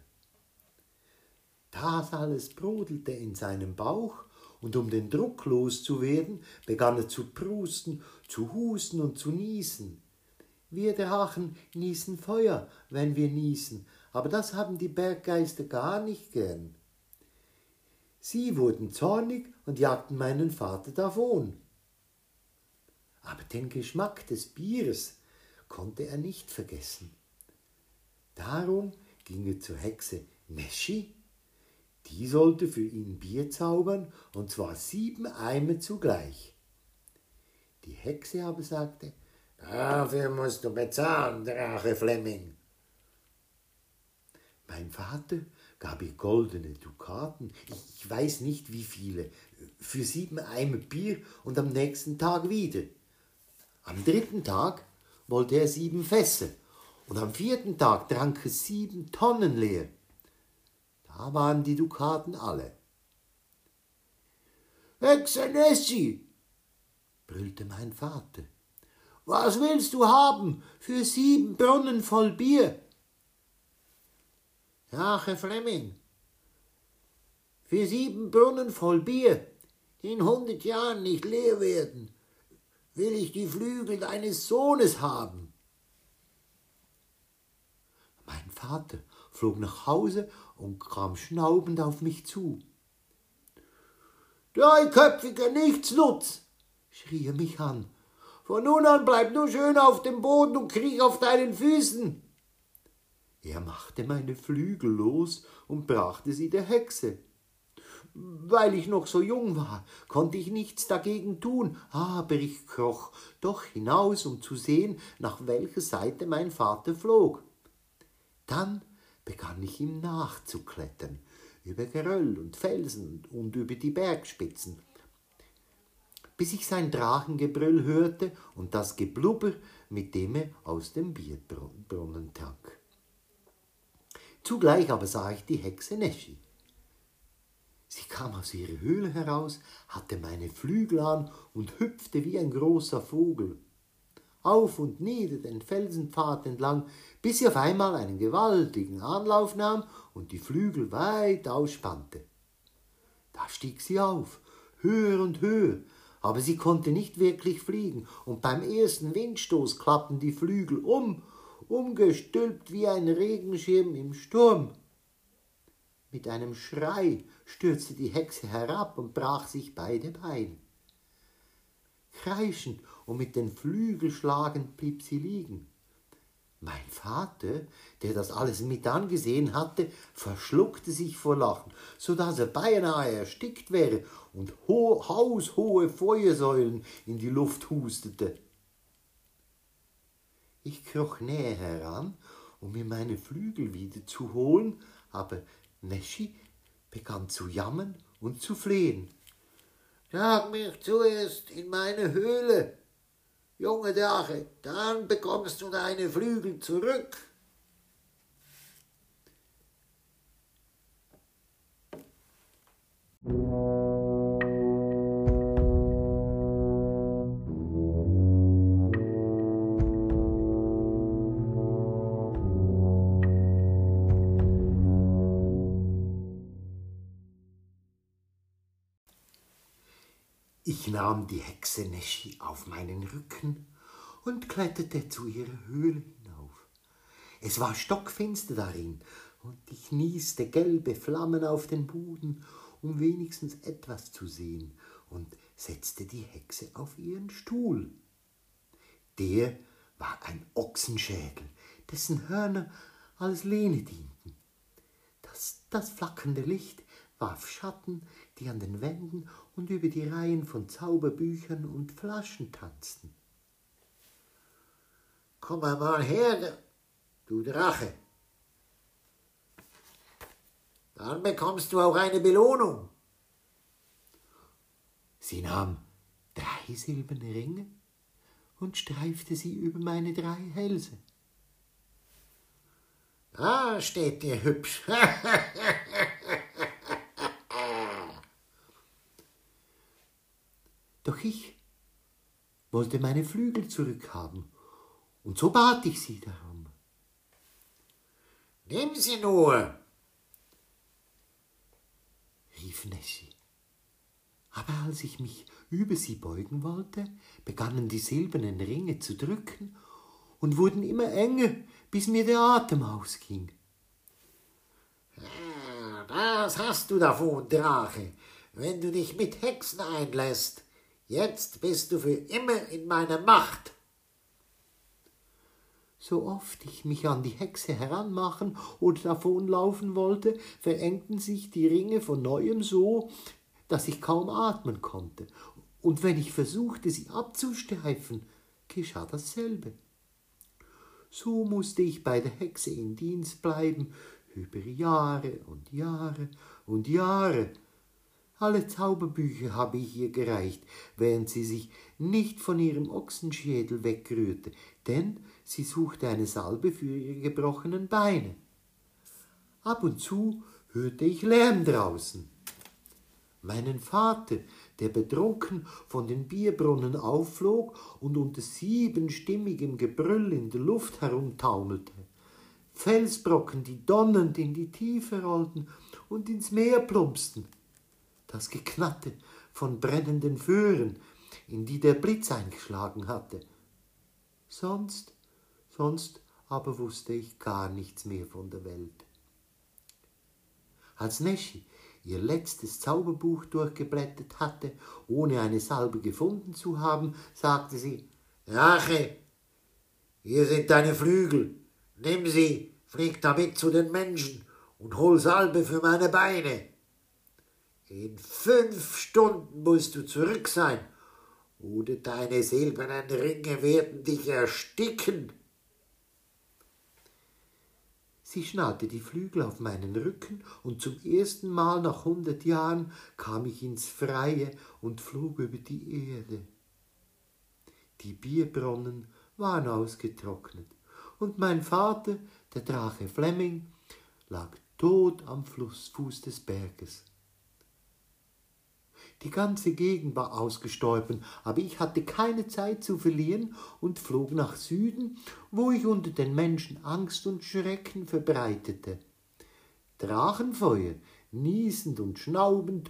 Das 1.71 2.13
alles 2.13 2.49
brodelte 2.49 3.11
in 3.11 3.35
seinem 3.35 3.75
Bauch, 3.75 4.25
und 4.61 4.75
um 4.75 4.89
den 4.89 5.09
Druck 5.09 5.45
loszuwerden, 5.45 6.43
begann 6.65 6.97
er 6.97 7.07
zu 7.07 7.31
prusten, 7.31 8.03
zu 8.27 8.53
husten 8.53 9.01
und 9.01 9.17
zu 9.17 9.31
niesen. 9.31 10.01
Wir 10.69 10.93
Drachen 10.93 11.57
niesen 11.73 12.17
Feuer, 12.17 12.67
wenn 12.89 13.15
wir 13.15 13.27
niesen, 13.27 13.85
aber 14.13 14.29
das 14.29 14.53
haben 14.53 14.77
die 14.77 14.87
Berggeister 14.87 15.63
gar 15.63 16.01
nicht 16.01 16.31
gern. 16.31 16.75
Sie 18.19 18.55
wurden 18.55 18.91
zornig 18.91 19.47
und 19.65 19.79
jagten 19.79 20.15
meinen 20.15 20.51
Vater 20.51 20.91
davon. 20.91 21.57
Aber 23.23 23.43
den 23.43 23.69
Geschmack 23.69 24.27
des 24.27 24.45
Bieres 24.47 25.17
konnte 25.71 26.05
er 26.05 26.17
nicht 26.17 26.51
vergessen. 26.51 27.15
Darum 28.35 28.91
ging 29.23 29.47
er 29.47 29.59
zur 29.59 29.77
Hexe 29.77 30.25
Neschi, 30.49 31.15
die 32.07 32.27
sollte 32.27 32.67
für 32.67 32.83
ihn 32.83 33.19
Bier 33.19 33.49
zaubern, 33.49 34.11
und 34.35 34.51
zwar 34.51 34.75
sieben 34.75 35.27
Eimer 35.27 35.79
zugleich. 35.79 36.53
Die 37.85 37.93
Hexe 37.93 38.43
aber 38.43 38.63
sagte, 38.63 39.13
Dafür 39.57 40.29
musst 40.29 40.63
du 40.65 40.73
bezahlen, 40.73 41.45
Drache 41.45 41.95
Flemming. 41.95 42.57
Mein 44.67 44.89
Vater 44.89 45.37
gab 45.79 46.01
ihr 46.01 46.13
goldene 46.13 46.73
Dukaten, 46.73 47.53
ich 47.67 48.09
weiß 48.09 48.41
nicht 48.41 48.73
wie 48.73 48.83
viele, 48.83 49.29
für 49.79 50.03
sieben 50.03 50.39
Eimer 50.39 50.77
Bier 50.77 51.21
und 51.43 51.57
am 51.57 51.71
nächsten 51.71 52.17
Tag 52.17 52.49
wieder. 52.49 52.81
Am 53.83 54.03
dritten 54.03 54.43
Tag 54.43 54.85
wollte 55.31 55.55
er 55.55 55.67
sieben 55.67 56.03
Fässer 56.03 56.49
und 57.07 57.17
am 57.17 57.33
vierten 57.33 57.77
Tag 57.77 58.09
trank 58.09 58.39
er 58.43 58.51
sieben 58.51 59.11
Tonnen 59.11 59.57
leer. 59.57 59.89
Da 61.07 61.33
waren 61.33 61.63
die 61.63 61.75
Dukaten 61.75 62.35
alle. 62.35 62.77
Excellency, 64.99 66.27
brüllte 67.25 67.65
mein 67.65 67.91
Vater, 67.91 68.43
was 69.25 69.59
willst 69.59 69.93
du 69.93 70.05
haben 70.05 70.61
für 70.79 71.03
sieben 71.03 71.55
Brunnen 71.55 72.03
voll 72.03 72.31
Bier? 72.33 72.79
Ja, 74.91 75.25
Herr 75.25 75.37
Flemming, 75.37 75.95
für 77.63 77.87
sieben 77.87 78.29
Brunnen 78.29 78.69
voll 78.69 79.01
Bier, 79.01 79.47
die 80.01 80.11
in 80.11 80.23
hundert 80.23 80.63
Jahren 80.65 81.01
nicht 81.01 81.25
leer 81.25 81.59
werden, 81.59 82.13
will 82.93 83.13
ich 83.13 83.31
die 83.31 83.47
Flügel 83.47 83.99
deines 83.99 84.47
Sohnes 84.47 85.01
haben. 85.01 85.53
Mein 88.25 88.49
Vater 88.49 88.99
flog 89.31 89.59
nach 89.59 89.87
Hause 89.87 90.29
und 90.55 90.79
kam 90.79 91.15
schnaubend 91.15 91.79
auf 91.81 92.01
mich 92.01 92.25
zu. 92.25 92.59
Dreiköpfiger 94.53 95.49
Nichtsnutz, 95.49 96.41
schrie 96.89 97.27
er 97.27 97.33
mich 97.33 97.59
an. 97.59 97.89
Von 98.43 98.65
nun 98.65 98.85
an 98.85 99.05
bleib 99.05 99.33
nur 99.33 99.47
schön 99.47 99.77
auf 99.77 100.01
dem 100.01 100.21
Boden 100.21 100.57
und 100.57 100.71
kriech 100.71 101.01
auf 101.01 101.19
deinen 101.19 101.53
Füßen. 101.53 102.21
Er 103.43 103.61
machte 103.61 104.03
meine 104.03 104.35
Flügel 104.35 104.91
los 104.91 105.45
und 105.67 105.87
brachte 105.87 106.33
sie 106.33 106.49
der 106.49 106.63
Hexe. 106.63 107.17
Weil 108.13 108.73
ich 108.73 108.87
noch 108.87 109.07
so 109.07 109.21
jung 109.21 109.55
war, 109.55 109.85
konnte 110.07 110.37
ich 110.37 110.51
nichts 110.51 110.87
dagegen 110.87 111.39
tun, 111.39 111.77
aber 111.91 112.35
ich 112.35 112.67
kroch 112.67 113.11
doch 113.39 113.63
hinaus, 113.63 114.25
um 114.25 114.41
zu 114.41 114.55
sehen, 114.55 114.99
nach 115.19 115.45
welcher 115.47 115.81
Seite 115.81 116.25
mein 116.25 116.51
Vater 116.51 116.93
flog. 116.93 117.41
Dann 118.47 118.81
begann 119.23 119.63
ich 119.63 119.79
ihm 119.79 120.01
nachzuklettern, 120.01 121.19
über 121.63 121.85
Geröll 121.85 122.37
und 122.37 122.57
Felsen 122.57 123.23
und 123.31 123.55
über 123.55 123.75
die 123.75 123.91
Bergspitzen, 123.91 124.77
bis 126.35 126.51
ich 126.51 126.67
sein 126.67 126.91
Drachengebrüll 126.91 127.83
hörte 127.83 128.33
und 128.55 128.73
das 128.73 128.97
Geblubber, 128.97 129.53
mit 129.89 130.15
dem 130.15 130.35
er 130.35 130.49
aus 130.65 130.91
dem 130.91 131.13
Bierbrunnen 131.13 132.33
trank. 132.33 132.77
Zugleich 134.43 134.91
aber 134.91 135.07
sah 135.07 135.31
ich 135.31 135.45
die 135.45 135.57
Hexe 135.57 135.95
Neschi. 135.95 136.37
Sie 137.93 138.07
kam 138.07 138.35
aus 138.35 138.53
ihrer 138.53 138.79
Höhle 138.79 139.09
heraus, 139.09 139.59
hatte 139.89 140.15
meine 140.15 140.47
Flügel 140.47 141.01
an 141.01 141.29
und 141.53 141.77
hüpfte 141.77 142.23
wie 142.23 142.39
ein 142.39 142.49
großer 142.49 143.01
Vogel. 143.01 143.59
Auf 144.43 144.79
und 144.79 145.01
nieder 145.01 145.39
den 145.39 145.61
Felsenpfad 145.61 146.45
entlang, 146.45 146.85
bis 147.21 147.39
sie 147.39 147.49
auf 147.49 147.57
einmal 147.57 147.95
einen 147.95 148.17
gewaltigen 148.17 149.01
Anlauf 149.01 149.57
nahm 149.57 149.83
und 150.13 150.31
die 150.31 150.37
Flügel 150.37 150.89
weit 150.93 151.49
ausspannte. 151.49 152.23
Da 153.33 153.49
stieg 153.49 153.81
sie 153.81 153.99
auf, 153.99 154.39
höher 154.77 155.21
und 155.21 155.41
höher, 155.41 155.79
aber 156.21 156.39
sie 156.39 156.55
konnte 156.55 156.91
nicht 156.91 157.19
wirklich 157.19 157.61
fliegen, 157.61 158.07
und 158.23 158.39
beim 158.39 158.61
ersten 158.63 159.13
Windstoß 159.13 159.77
klappten 159.79 160.17
die 160.17 160.31
Flügel 160.31 160.77
um, 160.79 161.23
umgestülpt 161.67 162.71
wie 162.71 162.87
ein 162.87 163.09
Regenschirm 163.09 163.95
im 163.95 164.13
Sturm. 164.13 164.69
Mit 166.11 166.27
einem 166.27 166.53
Schrei 166.53 167.23
stürzte 167.45 167.93
die 167.93 168.09
Hexe 168.09 168.47
herab 168.47 168.97
und 168.97 169.13
brach 169.13 169.47
sich 169.47 169.73
beide 169.73 170.11
Beine. 170.11 170.57
Kreischend 172.11 172.81
und 173.05 173.17
mit 173.17 173.37
den 173.37 173.49
Flügeln 173.49 174.11
schlagend 174.11 174.75
blieb 174.75 175.01
sie 175.01 175.19
liegen. 175.19 175.67
Mein 176.59 176.85
Vater, 176.89 177.65
der 178.03 178.13
das 178.13 178.29
alles 178.29 178.61
mit 178.61 178.85
angesehen 178.85 179.53
hatte, 179.53 179.89
verschluckte 180.13 180.91
sich 180.91 181.17
vor 181.17 181.35
Lachen, 181.35 181.73
so 181.97 182.13
dass 182.13 182.37
er 182.37 182.45
beinahe 182.45 183.11
erstickt 183.13 183.71
wäre 183.71 184.03
und 184.33 184.53
ho 184.67 185.03
haushohe 185.07 185.89
Feuersäulen 185.89 186.83
in 187.07 187.17
die 187.17 187.29
Luft 187.29 187.69
hustete. 187.71 188.37
Ich 190.61 190.85
kroch 190.85 191.19
näher 191.19 191.55
heran, 191.55 192.15
um 192.59 192.73
mir 192.73 192.85
meine 192.85 193.17
Flügel 193.17 193.73
wieder 193.73 194.05
zu 194.05 194.33
holen, 194.33 194.79
aber 195.11 195.41
Neschi 195.81 196.35
begann 196.89 197.29
zu 197.29 197.47
jammern 197.47 197.95
und 198.19 198.41
zu 198.41 198.55
flehen. 198.55 199.09
Trag 200.11 200.51
mich 200.51 200.79
zuerst 200.81 201.49
in 201.51 201.69
meine 201.69 202.11
Höhle, 202.11 202.77
junge 203.57 203.93
Drache, 203.93 204.47
dann 204.61 205.07
bekommst 205.07 205.61
du 205.61 205.69
deine 205.69 206.09
Flügel 206.09 206.59
zurück. 206.59 207.17
Ich 230.63 230.87
nahm 230.87 231.25
die 231.25 231.39
Hexe 231.39 231.87
Neschi 231.87 232.37
auf 232.39 232.67
meinen 232.67 233.01
Rücken 233.01 233.65
und 234.25 234.47
kletterte 234.47 235.09
zu 235.09 235.25
ihrer 235.25 235.65
Höhle 235.65 236.03
hinauf. 236.21 236.67
Es 237.39 237.59
war 237.59 237.73
stockfinster 237.73 238.53
darin, 238.53 239.01
und 239.41 239.57
ich 239.71 239.91
nieste 239.91 240.47
gelbe 240.51 240.93
Flammen 240.93 241.43
auf 241.43 241.65
den 241.65 241.87
Boden, 241.87 242.45
um 242.83 242.99
wenigstens 242.99 243.55
etwas 243.63 244.11
zu 244.11 244.27
sehen, 244.27 244.77
und 245.09 245.35
setzte 245.55 246.05
die 246.05 246.21
Hexe 246.21 246.69
auf 246.75 246.95
ihren 246.99 247.31
Stuhl. 247.31 247.91
Der 249.17 249.57
war 249.97 250.19
ein 250.25 250.45
Ochsenschädel, 250.53 251.49
dessen 251.89 252.29
Hörner 252.29 252.71
als 253.17 253.45
Lehne 253.45 253.81
dienten. 253.81 254.35
Das, 255.23 255.63
das 255.71 255.89
flackernde 255.89 256.41
Licht 256.41 256.83
warf 257.17 257.49
Schatten, 257.49 258.01
die 258.41 258.49
an 258.49 258.59
den 258.59 258.81
Wänden 258.81 259.29
und 259.55 259.69
über 259.69 259.87
die 259.87 260.07
Reihen 260.07 260.43
von 260.43 260.67
Zauberbüchern 260.67 261.63
und 261.63 261.91
Flaschen 261.91 262.51
tanzten. 262.51 263.13
Komm 265.39 265.63
einmal 265.63 266.03
her, 266.03 266.57
du 267.27 267.43
Drache. 267.43 267.93
Dann 270.95 271.21
bekommst 271.21 271.71
du 271.71 271.79
auch 271.79 271.95
eine 271.95 272.19
Belohnung. 272.19 272.89
Sie 275.19 275.43
nahm 275.43 275.77
drei 276.33 276.73
silberne 276.73 277.35
Ringe 277.35 277.67
und 278.59 278.75
streifte 278.75 279.35
sie 279.35 279.53
über 279.53 279.79
meine 279.79 280.13
drei 280.13 280.41
Hälse. 280.53 280.97
Da 283.33 283.79
steht 283.79 284.23
dir 284.23 284.41
hübsch. 284.43 284.81
Doch 291.03 291.23
ich 291.23 291.55
wollte 292.71 292.99
meine 292.99 293.23
Flügel 293.23 293.67
zurückhaben, 293.67 294.51
und 295.23 295.37
so 295.37 295.51
bat 295.51 295.85
ich 295.85 296.01
sie 296.01 296.19
darum. 296.19 296.67
Nimm 298.65 298.95
sie 298.95 299.17
nur, 299.17 299.77
rief 302.61 302.85
Nessie. 302.85 303.29
Aber 304.51 304.73
als 304.85 305.03
ich 305.03 305.19
mich 305.19 305.45
über 305.69 305.95
sie 305.95 306.15
beugen 306.15 306.63
wollte, 306.63 307.05
begannen 307.45 307.87
die 307.87 307.99
silbernen 307.99 308.59
Ringe 308.59 308.99
zu 308.99 309.15
drücken 309.15 309.75
und 310.39 310.57
wurden 310.57 310.83
immer 310.83 311.11
enger, 311.11 311.55
bis 311.89 312.07
mir 312.07 312.25
der 312.25 312.39
Atem 312.39 312.83
ausging. 312.83 313.51
Das 316.07 316.57
hast 316.57 316.91
du 316.91 316.99
davon, 316.99 317.47
Drache, 317.47 318.13
wenn 318.53 318.81
du 318.81 318.91
dich 318.91 319.15
mit 319.15 319.41
Hexen 319.41 319.79
einlässt. 319.79 320.63
Jetzt 321.11 321.59
bist 321.59 321.91
du 321.91 321.99
für 321.99 322.13
immer 322.13 322.69
in 322.69 322.87
meiner 322.87 323.19
Macht. 323.19 323.73
So 325.99 326.23
oft 326.23 326.63
ich 326.63 326.85
mich 326.85 327.05
an 327.05 327.21
die 327.21 327.31
Hexe 327.31 327.73
heranmachen 327.73 328.55
oder 328.79 329.01
davonlaufen 329.01 329.93
wollte, 329.93 330.39
verengten 330.61 331.19
sich 331.19 331.51
die 331.51 331.67
Ringe 331.67 331.99
von 331.99 332.21
neuem 332.21 332.63
so, 332.63 333.09
dass 333.67 333.89
ich 333.89 333.99
kaum 333.99 334.29
atmen 334.29 334.81
konnte, 334.81 335.27
und 335.81 336.01
wenn 336.01 336.17
ich 336.17 336.31
versuchte, 336.31 336.89
sie 336.89 337.09
abzustreifen, 337.09 338.25
geschah 338.69 339.05
dasselbe. 339.05 339.73
So 341.09 341.43
musste 341.43 341.81
ich 341.81 342.05
bei 342.05 342.21
der 342.21 342.31
Hexe 342.31 342.69
in 342.69 342.95
Dienst 342.95 343.41
bleiben, 343.41 343.93
über 344.33 344.59
Jahre 344.59 345.41
und 345.47 345.73
Jahre 345.73 346.29
und 346.65 346.87
Jahre. 346.87 347.51
Alle 348.41 348.65
Zauberbücher 348.65 349.53
habe 349.53 349.77
ich 349.77 349.95
ihr 349.95 350.11
gereicht, 350.11 350.63
während 350.97 351.29
sie 351.29 351.43
sich 351.43 351.69
nicht 351.99 352.39
von 352.39 352.57
ihrem 352.57 352.89
Ochsenschädel 352.89 353.83
wegrührte, 353.83 354.49
denn 354.87 355.19
sie 355.43 355.63
suchte 355.63 356.07
eine 356.07 356.25
Salbe 356.25 356.71
für 356.71 356.87
ihre 356.87 357.19
gebrochenen 357.19 357.87
Beine. 357.87 358.33
Ab 359.61 359.83
und 359.83 359.99
zu 359.99 360.41
hörte 360.71 361.05
ich 361.05 361.21
Lärm 361.21 361.63
draußen. 361.63 362.27
Meinen 363.43 363.77
Vater, 363.77 364.37
der 364.79 364.89
betrunken 364.89 365.67
von 365.87 366.07
den 366.07 366.27
Bierbrunnen 366.27 366.95
aufflog 366.95 367.77
und 367.99 368.17
unter 368.17 368.41
siebenstimmigem 368.41 369.77
Gebrüll 369.77 370.33
in 370.33 370.49
der 370.49 370.61
Luft 370.61 370.99
herumtaumelte. 371.01 371.93
Felsbrocken, 372.73 373.63
die 373.63 373.85
donnernd 373.85 374.39
in 374.39 374.55
die 374.55 374.71
Tiefe 374.71 375.21
rollten 375.21 375.67
und 376.09 376.27
ins 376.27 376.49
Meer 376.49 376.79
plumpsten. 376.79 377.45
Das 378.31 378.49
Geknatte 378.49 379.13
von 379.51 379.79
brennenden 379.79 380.37
Föhren, 380.37 380.99
in 381.47 381.65
die 381.65 381.79
der 381.79 381.95
Blitz 381.95 382.31
eingeschlagen 382.31 383.07
hatte. 383.07 383.41
Sonst, 384.47 385.13
sonst 385.69 386.21
aber 386.47 386.77
wusste 386.77 387.13
ich 387.13 387.39
gar 387.39 387.69
nichts 387.69 388.05
mehr 388.05 388.25
von 388.25 388.49
der 388.49 388.63
Welt. 388.63 389.05
Als 390.95 391.19
Neschi 391.19 391.65
ihr 392.03 392.19
letztes 392.19 392.79
Zauberbuch 392.79 393.45
durchgeblättert 393.45 394.39
hatte, 394.39 394.73
ohne 395.07 395.41
eine 395.41 395.59
Salbe 395.59 395.99
gefunden 395.99 396.53
zu 396.53 396.79
haben, 396.79 397.15
sagte 397.33 397.77
sie 397.77 398.09
Rache, 398.47 399.17
hier 400.23 400.45
sind 400.45 400.69
deine 400.69 400.93
Flügel, 400.93 401.55
nimm 401.97 402.27
sie, 402.27 402.75
flieg 402.85 403.21
damit 403.21 403.57
zu 403.57 403.69
den 403.69 403.91
Menschen 403.91 404.45
und 404.77 404.97
hol 404.97 405.19
Salbe 405.19 405.63
für 405.63 405.81
meine 405.81 406.09
Beine. 406.09 406.70
In 407.93 408.17
fünf 408.17 408.95
Stunden 408.95 409.63
musst 409.63 409.95
du 409.95 410.05
zurück 410.05 410.47
sein, 410.47 410.79
oder 411.59 411.97
deine 411.97 412.41
silbernen 412.41 413.09
Ringe 413.09 413.61
werden 413.61 414.05
dich 414.05 414.29
ersticken. 414.29 415.33
Sie 418.23 418.45
schnallte 418.45 418.87
die 418.87 419.01
Flügel 419.01 419.41
auf 419.41 419.59
meinen 419.59 419.93
Rücken, 419.93 420.41
und 420.63 420.81
zum 420.81 421.03
ersten 421.03 421.49
Mal 421.49 421.81
nach 421.81 422.05
hundert 422.05 422.45
Jahren 422.45 422.93
kam 423.17 423.45
ich 423.45 423.61
ins 423.61 423.89
Freie 423.89 424.51
und 424.79 425.01
flog 425.01 425.39
über 425.39 425.57
die 425.57 426.13
Erde. 426.13 426.47
Die 427.99 428.13
Bierbrunnen 428.13 429.09
waren 429.35 429.67
ausgetrocknet, 429.67 430.67
und 431.19 431.39
mein 431.39 431.61
Vater, 431.61 432.17
der 432.53 432.61
Drache 432.61 433.09
Flemming, 433.09 433.69
lag 434.29 434.55
tot 434.77 435.27
am 435.27 435.43
Flussfuß 435.43 436.21
des 436.21 436.39
Berges. 436.39 437.03
Die 439.23 439.29
ganze 439.29 439.73
Gegend 439.73 440.15
war 440.15 440.39
ausgestorben, 440.39 441.23
aber 441.43 441.59
ich 441.59 441.79
hatte 441.79 442.03
keine 442.03 442.47
Zeit 442.47 442.83
zu 442.83 442.97
verlieren 442.97 443.55
und 443.79 443.99
flog 443.99 444.31
nach 444.31 444.55
Süden, 444.55 445.17
wo 445.51 445.71
ich 445.71 445.85
unter 445.85 446.09
den 446.09 446.33
Menschen 446.33 446.83
Angst 446.83 447.27
und 447.27 447.43
Schrecken 447.43 448.07
verbreitete. 448.07 448.97
Drachenfeuer, 449.99 450.95
niesend 451.31 451.99
und 451.99 452.17
schnaubend, 452.17 452.89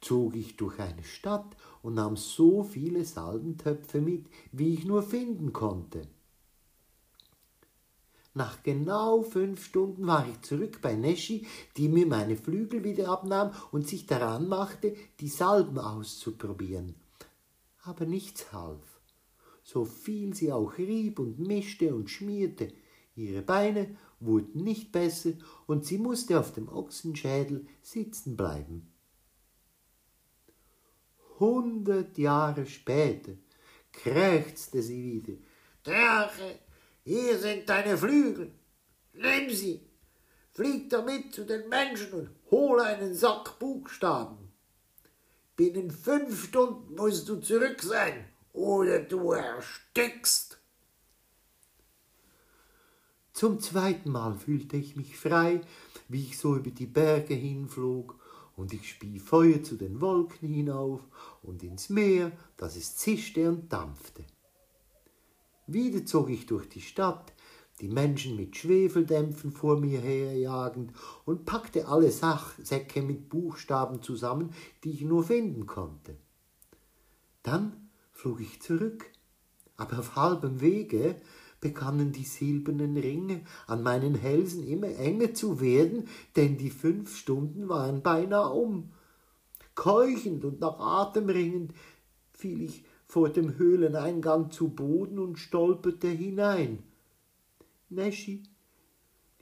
zog 0.00 0.36
ich 0.36 0.56
durch 0.56 0.78
eine 0.78 1.02
Stadt 1.02 1.56
und 1.82 1.94
nahm 1.94 2.16
so 2.16 2.62
viele 2.62 3.04
Salbentöpfe 3.04 4.00
mit, 4.00 4.26
wie 4.52 4.74
ich 4.74 4.84
nur 4.84 5.02
finden 5.02 5.52
konnte. 5.52 6.02
Nach 8.36 8.64
genau 8.64 9.22
fünf 9.22 9.64
Stunden 9.64 10.08
war 10.08 10.28
ich 10.28 10.40
zurück 10.42 10.80
bei 10.82 10.94
Neschi, 10.94 11.46
die 11.76 11.88
mir 11.88 12.06
meine 12.06 12.36
Flügel 12.36 12.82
wieder 12.82 13.08
abnahm 13.08 13.52
und 13.70 13.86
sich 13.88 14.06
daran 14.06 14.48
machte, 14.48 14.96
die 15.20 15.28
Salben 15.28 15.78
auszuprobieren. 15.78 16.96
Aber 17.84 18.06
nichts 18.06 18.52
half. 18.52 19.00
So 19.62 19.84
viel 19.84 20.34
sie 20.34 20.52
auch 20.52 20.78
rieb 20.78 21.20
und 21.20 21.38
mischte 21.38 21.94
und 21.94 22.10
schmierte, 22.10 22.72
ihre 23.14 23.42
Beine 23.42 23.96
wurden 24.18 24.64
nicht 24.64 24.90
besser 24.90 25.32
und 25.66 25.86
sie 25.86 25.98
musste 25.98 26.40
auf 26.40 26.52
dem 26.52 26.68
Ochsenschädel 26.68 27.66
sitzen 27.82 28.36
bleiben. 28.36 28.92
Hundert 31.38 32.18
Jahre 32.18 32.66
später 32.66 33.32
krächzte 33.92 34.82
sie 34.82 35.04
wieder. 35.04 35.34
Drache, 35.84 36.58
hier 37.04 37.38
sind 37.38 37.68
deine 37.68 37.96
Flügel. 37.98 38.50
Nimm 39.12 39.50
sie. 39.50 39.80
Flieg 40.52 40.88
damit 40.90 41.34
zu 41.34 41.44
den 41.44 41.68
Menschen 41.68 42.12
und 42.12 42.30
hol 42.50 42.80
einen 42.80 43.14
Sack 43.14 43.58
Buchstaben. 43.58 44.52
Binnen 45.56 45.90
fünf 45.90 46.46
Stunden 46.48 46.94
musst 46.94 47.28
du 47.28 47.36
zurück 47.36 47.82
sein, 47.82 48.24
oder 48.52 49.00
du 49.00 49.32
erstickst. 49.32 50.58
Zum 53.32 53.60
zweiten 53.60 54.10
Mal 54.10 54.34
fühlte 54.34 54.76
ich 54.76 54.96
mich 54.96 55.16
frei, 55.16 55.60
wie 56.08 56.22
ich 56.22 56.38
so 56.38 56.56
über 56.56 56.70
die 56.70 56.86
Berge 56.86 57.34
hinflog, 57.34 58.18
und 58.56 58.72
ich 58.72 58.88
spie 58.88 59.18
Feuer 59.18 59.62
zu 59.62 59.76
den 59.76 60.00
Wolken 60.00 60.48
hinauf 60.48 61.00
und 61.42 61.64
ins 61.64 61.88
Meer, 61.88 62.30
dass 62.56 62.76
es 62.76 62.96
zischte 62.96 63.48
und 63.48 63.72
dampfte. 63.72 64.24
Wieder 65.66 66.04
zog 66.04 66.30
ich 66.30 66.46
durch 66.46 66.68
die 66.68 66.80
Stadt, 66.80 67.32
die 67.80 67.88
Menschen 67.88 68.36
mit 68.36 68.56
Schwefeldämpfen 68.56 69.50
vor 69.50 69.80
mir 69.80 70.00
herjagend 70.00 70.92
und 71.24 71.44
packte 71.44 71.88
alle 71.88 72.10
Sachsäcke 72.10 73.02
mit 73.02 73.28
Buchstaben 73.28 74.02
zusammen, 74.02 74.52
die 74.84 74.90
ich 74.90 75.02
nur 75.02 75.24
finden 75.24 75.66
konnte. 75.66 76.16
Dann 77.42 77.90
flog 78.12 78.40
ich 78.40 78.62
zurück, 78.62 79.10
aber 79.76 79.98
auf 79.98 80.16
halbem 80.16 80.60
Wege 80.60 81.16
begannen 81.60 82.12
die 82.12 82.24
silbernen 82.24 82.96
Ringe 82.96 83.40
an 83.66 83.82
meinen 83.82 84.14
Hälsen 84.14 84.66
immer 84.66 84.94
enger 84.96 85.34
zu 85.34 85.60
werden, 85.60 86.08
denn 86.36 86.58
die 86.58 86.70
fünf 86.70 87.16
Stunden 87.16 87.68
waren 87.68 88.02
beinahe 88.02 88.50
um. 88.50 88.92
Keuchend 89.74 90.44
und 90.44 90.60
nach 90.60 90.78
Atem 90.78 91.28
ringend 91.28 91.72
fiel 92.32 92.62
ich 92.62 92.84
vor 93.14 93.28
dem 93.28 93.58
Höhleneingang 93.58 94.50
zu 94.50 94.70
Boden 94.70 95.20
und 95.20 95.38
stolperte 95.38 96.08
hinein. 96.08 96.82
Neschi 97.88 98.42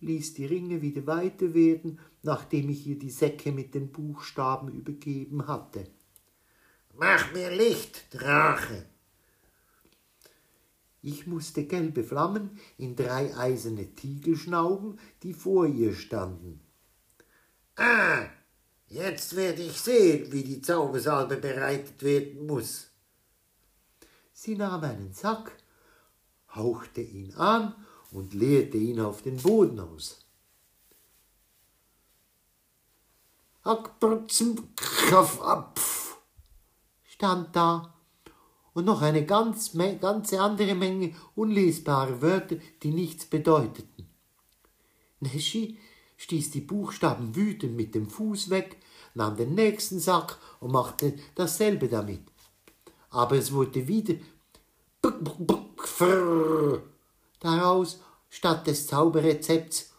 ließ 0.01 0.35
die 0.35 0.45
Ringe 0.45 0.83
wieder 0.83 1.07
weiter 1.07 1.55
werden, 1.55 1.99
nachdem 2.23 2.69
ich 2.69 2.87
ihr 2.87 2.99
die 2.99 3.09
Säcke 3.09 3.51
mit 3.51 3.75
den 3.75 3.91
Buchstaben 3.91 4.69
übergeben 4.71 5.47
hatte. 5.47 5.87
Mach 6.99 7.33
mir 7.33 7.51
Licht, 7.51 8.09
Drache! 8.11 8.85
Ich 11.01 11.27
musste 11.27 11.65
gelbe 11.65 12.05
Flammen 12.05 12.51
in 12.77 12.95
drei 12.95 13.35
eiserne 13.35 13.87
Tiegel 13.95 14.37
schnauben, 14.37 14.99
die 15.23 15.33
vor 15.33 15.65
ihr 15.67 15.95
standen. 15.95 16.61
Ah, 17.77 18.27
jetzt 18.89 19.35
werde 19.35 19.63
ich 19.63 19.81
sehen, 19.81 20.31
wie 20.31 20.45
die 20.45 20.61
Zaubersalbe 20.61 21.39
bereitet 21.39 22.03
werden 22.03 22.47
muss. 22.47 22.92
Sie 24.45 24.57
nahm 24.57 24.83
einen 24.83 25.13
Sack, 25.13 25.57
hauchte 26.53 27.01
ihn 27.01 27.33
an 27.35 27.77
und 28.11 28.35
leerte 28.35 28.77
ihn 28.77 28.99
auf 28.99 29.23
den 29.23 29.37
Boden 29.37 29.79
aus. 29.79 30.19
stand 37.05 37.55
da 37.55 37.95
und 38.75 38.85
noch 38.85 39.01
eine 39.01 39.25
ganz, 39.25 39.79
ganze 40.01 40.41
andere 40.41 40.75
Menge 40.75 41.15
unlesbarer 41.37 42.21
Wörter, 42.21 42.57
die 42.83 42.91
nichts 42.91 43.27
bedeuteten. 43.27 44.09
Neschi 45.21 45.79
stieß 46.17 46.51
die 46.51 46.63
Buchstaben 46.63 47.37
wütend 47.37 47.77
mit 47.77 47.95
dem 47.95 48.11
Fuß 48.11 48.51
weg, 48.51 48.77
nahm 49.15 49.37
den 49.37 49.55
nächsten 49.55 50.01
Sack 50.01 50.37
und 50.59 50.73
machte 50.73 51.17
dasselbe 51.37 51.87
damit. 51.87 52.23
Aber 53.11 53.37
es 53.37 53.53
wurde 53.53 53.87
wieder 53.87 54.15
daraus 57.41 58.01
statt 58.29 58.67
des 58.67 58.87
Zauberrezepts 58.87 59.93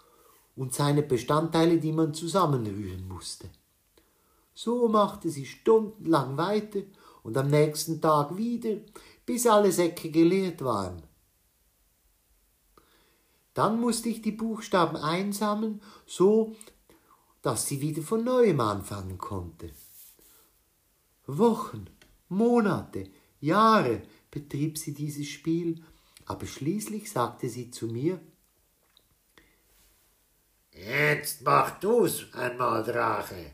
und 0.56 0.74
seine 0.74 1.04
Bestandteile, 1.04 1.78
die 1.80 1.92
man 1.92 2.14
zusammenrühren 2.14 3.08
musste. 3.08 3.50
So 4.54 4.88
machte 4.88 5.30
sie 5.30 5.46
stundenlang 5.46 6.38
weiter 6.38 6.82
und 7.24 7.38
am 7.38 7.48
nächsten 7.48 8.02
Tag 8.02 8.38
wieder, 8.38 8.78
bis 9.26 9.48
alle 9.48 9.72
Säcke 9.72 10.12
geleert 10.12 10.64
waren. 10.64 11.04
Dann 13.54 13.80
musste 13.80 14.10
ich 14.10 14.22
die 14.22 14.32
Buchstaben 14.32 14.98
einsammeln, 14.98 15.82
so 16.06 16.56
dass 17.42 17.68
sie 17.68 17.82
wieder 17.82 18.02
von 18.02 18.24
neuem 18.24 18.60
anfangen 18.60 19.18
konnte. 19.18 19.72
Wochen, 21.28 21.88
Monate, 22.30 23.10
Jahre 23.40 24.02
betrieb 24.34 24.80
sie 24.80 24.96
dieses 24.96 25.28
Spiel, 25.28 25.84
aber 26.26 26.48
schließlich 26.48 27.12
sagte 27.12 27.50
sie 27.50 27.70
zu 27.70 27.86
mir 27.86 28.20
Jetzt 30.72 31.44
mach 31.44 31.80
du's 31.80 32.34
einmal, 32.34 32.84
Drache. 32.84 33.54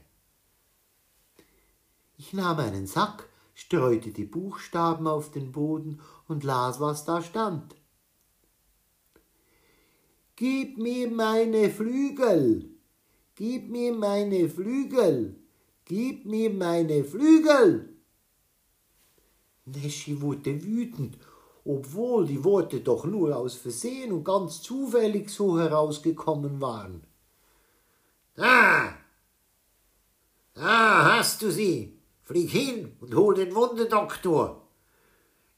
Ich 2.18 2.32
nahm 2.32 2.60
einen 2.60 2.88
Sack, 2.88 3.28
streute 3.54 4.12
die 4.12 4.24
Buchstaben 4.24 5.06
auf 5.06 5.32
den 5.32 5.52
Boden 5.52 6.00
und 6.30 6.46
las, 6.46 6.80
was 6.80 7.04
da 7.04 7.22
stand. 7.22 7.76
Gib 10.38 10.78
mir 10.78 11.12
meine 11.12 11.70
Flügel, 11.70 12.70
gib 13.36 13.70
mir 13.70 13.94
meine 13.94 14.48
Flügel, 14.48 15.36
gib 15.84 16.26
mir 16.26 16.50
meine 16.52 17.04
Flügel. 17.04 17.89
Neschi 19.72 20.22
wurde 20.22 20.64
wütend, 20.64 21.18
obwohl 21.66 22.26
die 22.26 22.44
Worte 22.44 22.82
doch 22.82 23.06
nur 23.06 23.36
aus 23.36 23.56
Versehen 23.56 24.12
und 24.12 24.24
ganz 24.24 24.62
zufällig 24.62 25.30
so 25.30 25.60
herausgekommen 25.60 26.62
waren. 26.62 27.04
Da! 28.36 28.98
Da 30.54 31.18
hast 31.18 31.42
du 31.42 31.52
sie! 31.52 32.00
Flieg 32.24 32.52
hin 32.52 32.96
und 33.02 33.16
hol 33.16 33.34
den 33.34 33.56
Wunderdoktor. 33.56 34.68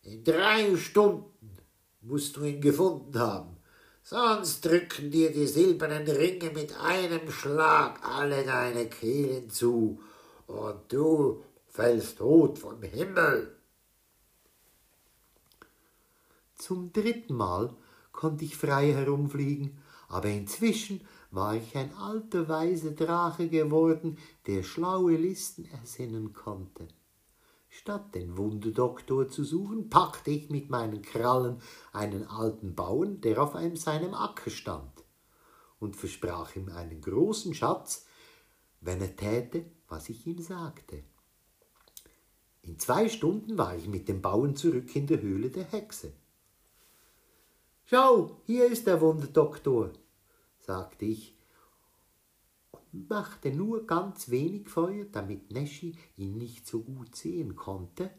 In 0.04 0.24
drei 0.24 0.76
Stunden 0.78 1.58
musst 2.02 2.38
du 2.38 2.43
ihn 2.43 2.62
gefunden 2.62 3.19
haben, 3.19 3.58
sonst 4.04 4.65
drücken 4.65 5.12
dir 5.12 5.32
die 5.32 5.47
silbernen 5.47 6.08
Ringe 6.08 6.50
mit 6.52 6.74
einem 6.80 7.30
Schlag 7.30 8.00
alle 8.04 8.43
deine 8.45 8.88
Kehlen 8.88 9.50
zu 9.50 10.00
und 10.47 10.82
du 10.88 11.43
fällst 11.67 12.17
tot 12.17 12.58
vom 12.58 12.82
Himmel. 12.82 13.61
Zum 16.62 16.93
dritten 16.93 17.34
Mal 17.34 17.76
konnte 18.12 18.45
ich 18.45 18.56
frei 18.56 18.93
herumfliegen, 18.93 19.80
aber 20.10 20.28
inzwischen 20.28 21.02
war 21.32 21.56
ich 21.56 21.76
ein 21.76 21.91
alter 21.95 22.47
weiser 22.47 22.91
Drache 22.91 23.50
geworden, 23.50 24.19
der 24.45 24.62
schlaue 24.62 25.15
Listen 25.17 25.65
ersinnen 25.65 26.34
konnte. 26.34 26.88
Statt 27.67 28.13
den 28.13 28.38
Wunderdoktor 28.38 29.28
zu 29.28 29.43
suchen, 29.43 29.89
packte 29.89 30.30
ich 30.30 30.52
mit 30.52 30.69
meinen 30.69 31.02
Krallen 31.02 31.60
einen 31.93 32.28
alten 32.28 32.76
Bauern, 32.76 33.21
der 33.21 33.41
auf 33.41 33.56
einem 33.56 33.76
seinem 33.76 34.13
Acker 34.13 34.52
stand, 34.52 35.04
und 35.80 35.95
versprach 35.95 36.56
ihm 36.56 36.69
einen 36.69 37.02
großen 37.02 37.56
Schatz, 37.56 38.06
wenn 38.82 39.02
er 39.02 39.15
täte, 39.15 39.65
was 39.88 40.10
ich 40.10 40.28
ihm 40.28 40.39
sagte. 40.39 41.04
In 42.62 42.78
zwei 42.78 43.10
Stunden 43.10 43.58
war 43.58 43.76
ich 43.76 43.88
mit 43.88 44.08
dem 44.08 44.21
Bauern 44.21 44.56
zurück 44.56 44.95
in 44.95 45.08
der 45.08 45.24
Höhle 45.24 45.50
der 45.50 45.63
Hexe. 45.63 46.13
Schau, 47.93 48.38
hier 48.45 48.67
ist 48.67 48.88
der 48.88 49.01
Wunderdoktor, 49.01 49.91
sagte 50.62 51.04
ich 51.04 51.36
und 52.71 53.10
machte 53.10 53.51
nur 53.51 53.86
ganz 53.86 54.30
wenig 54.30 54.69
Feuer, 54.69 55.04
damit 55.12 55.51
Neschi 55.51 55.97
ihn 56.15 56.38
nicht 56.38 56.65
so 56.65 56.84
gut 56.84 57.17
sehen 57.17 57.58
konnte. 57.58 58.10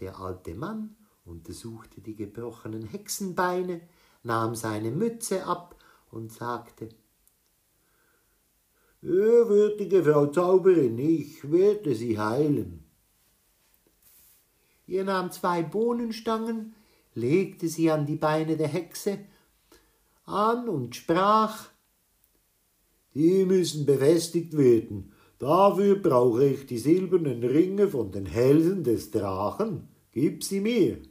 Der 0.00 0.18
alte 0.18 0.56
Mann 0.56 0.96
untersuchte 1.24 2.00
die 2.00 2.16
gebrochenen 2.16 2.82
Hexenbeine, 2.82 3.82
nahm 4.24 4.56
seine 4.56 4.90
Mütze 4.90 5.46
ab 5.46 5.76
und 6.10 6.32
sagte 6.32 6.88
Würdige 9.02 10.02
Frau 10.02 10.26
Zauberin, 10.26 10.98
ich 10.98 11.48
werde 11.48 11.94
Sie 11.94 12.18
heilen. 12.18 12.90
Er 14.88 15.04
nahm 15.04 15.30
zwei 15.30 15.62
Bohnenstangen, 15.62 16.74
legte 17.14 17.68
sie 17.68 17.90
an 17.90 18.06
die 18.06 18.16
Beine 18.16 18.56
der 18.56 18.68
Hexe 18.68 19.18
an 20.24 20.68
und 20.68 20.96
sprach 20.96 21.68
Die 23.14 23.44
müssen 23.44 23.84
befestigt 23.84 24.56
werden. 24.56 25.12
Dafür 25.38 25.96
brauche 25.96 26.46
ich 26.46 26.66
die 26.66 26.78
silbernen 26.78 27.42
Ringe 27.42 27.88
von 27.88 28.12
den 28.12 28.26
Hälsen 28.26 28.84
des 28.84 29.10
Drachen. 29.10 29.88
Gib 30.12 30.44
sie 30.44 30.60
mir. 30.60 31.02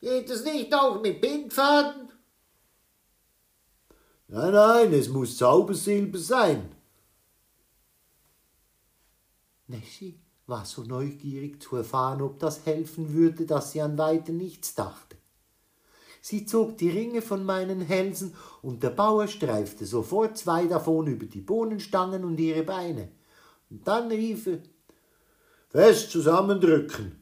Geht 0.00 0.28
es 0.28 0.44
nicht 0.44 0.74
auch 0.74 1.00
mit 1.00 1.20
Bindfaden? 1.20 2.08
Nein, 4.28 4.52
nein, 4.52 4.92
es 4.92 5.08
muss 5.08 5.38
Zaubersilber 5.38 6.18
sein. 6.18 6.74
Neschi 9.66 10.23
war 10.46 10.64
so 10.64 10.82
neugierig 10.82 11.62
zu 11.62 11.76
erfahren, 11.76 12.22
ob 12.22 12.38
das 12.38 12.66
helfen 12.66 13.12
würde, 13.12 13.46
dass 13.46 13.72
sie 13.72 13.80
an 13.80 13.96
weiter 13.96 14.32
nichts 14.32 14.74
dachte. 14.74 15.16
Sie 16.20 16.46
zog 16.46 16.78
die 16.78 16.90
Ringe 16.90 17.22
von 17.22 17.44
meinen 17.44 17.80
Hälsen, 17.80 18.34
und 18.62 18.82
der 18.82 18.90
Bauer 18.90 19.28
streifte 19.28 19.84
sofort 19.84 20.38
zwei 20.38 20.66
davon 20.66 21.06
über 21.06 21.26
die 21.26 21.40
Bohnenstangen 21.40 22.24
und 22.24 22.40
ihre 22.40 22.62
Beine. 22.62 23.10
Und 23.68 23.86
dann 23.86 24.08
rief 24.10 24.46
er 24.46 24.58
Fest 25.68 26.10
zusammendrücken. 26.10 27.20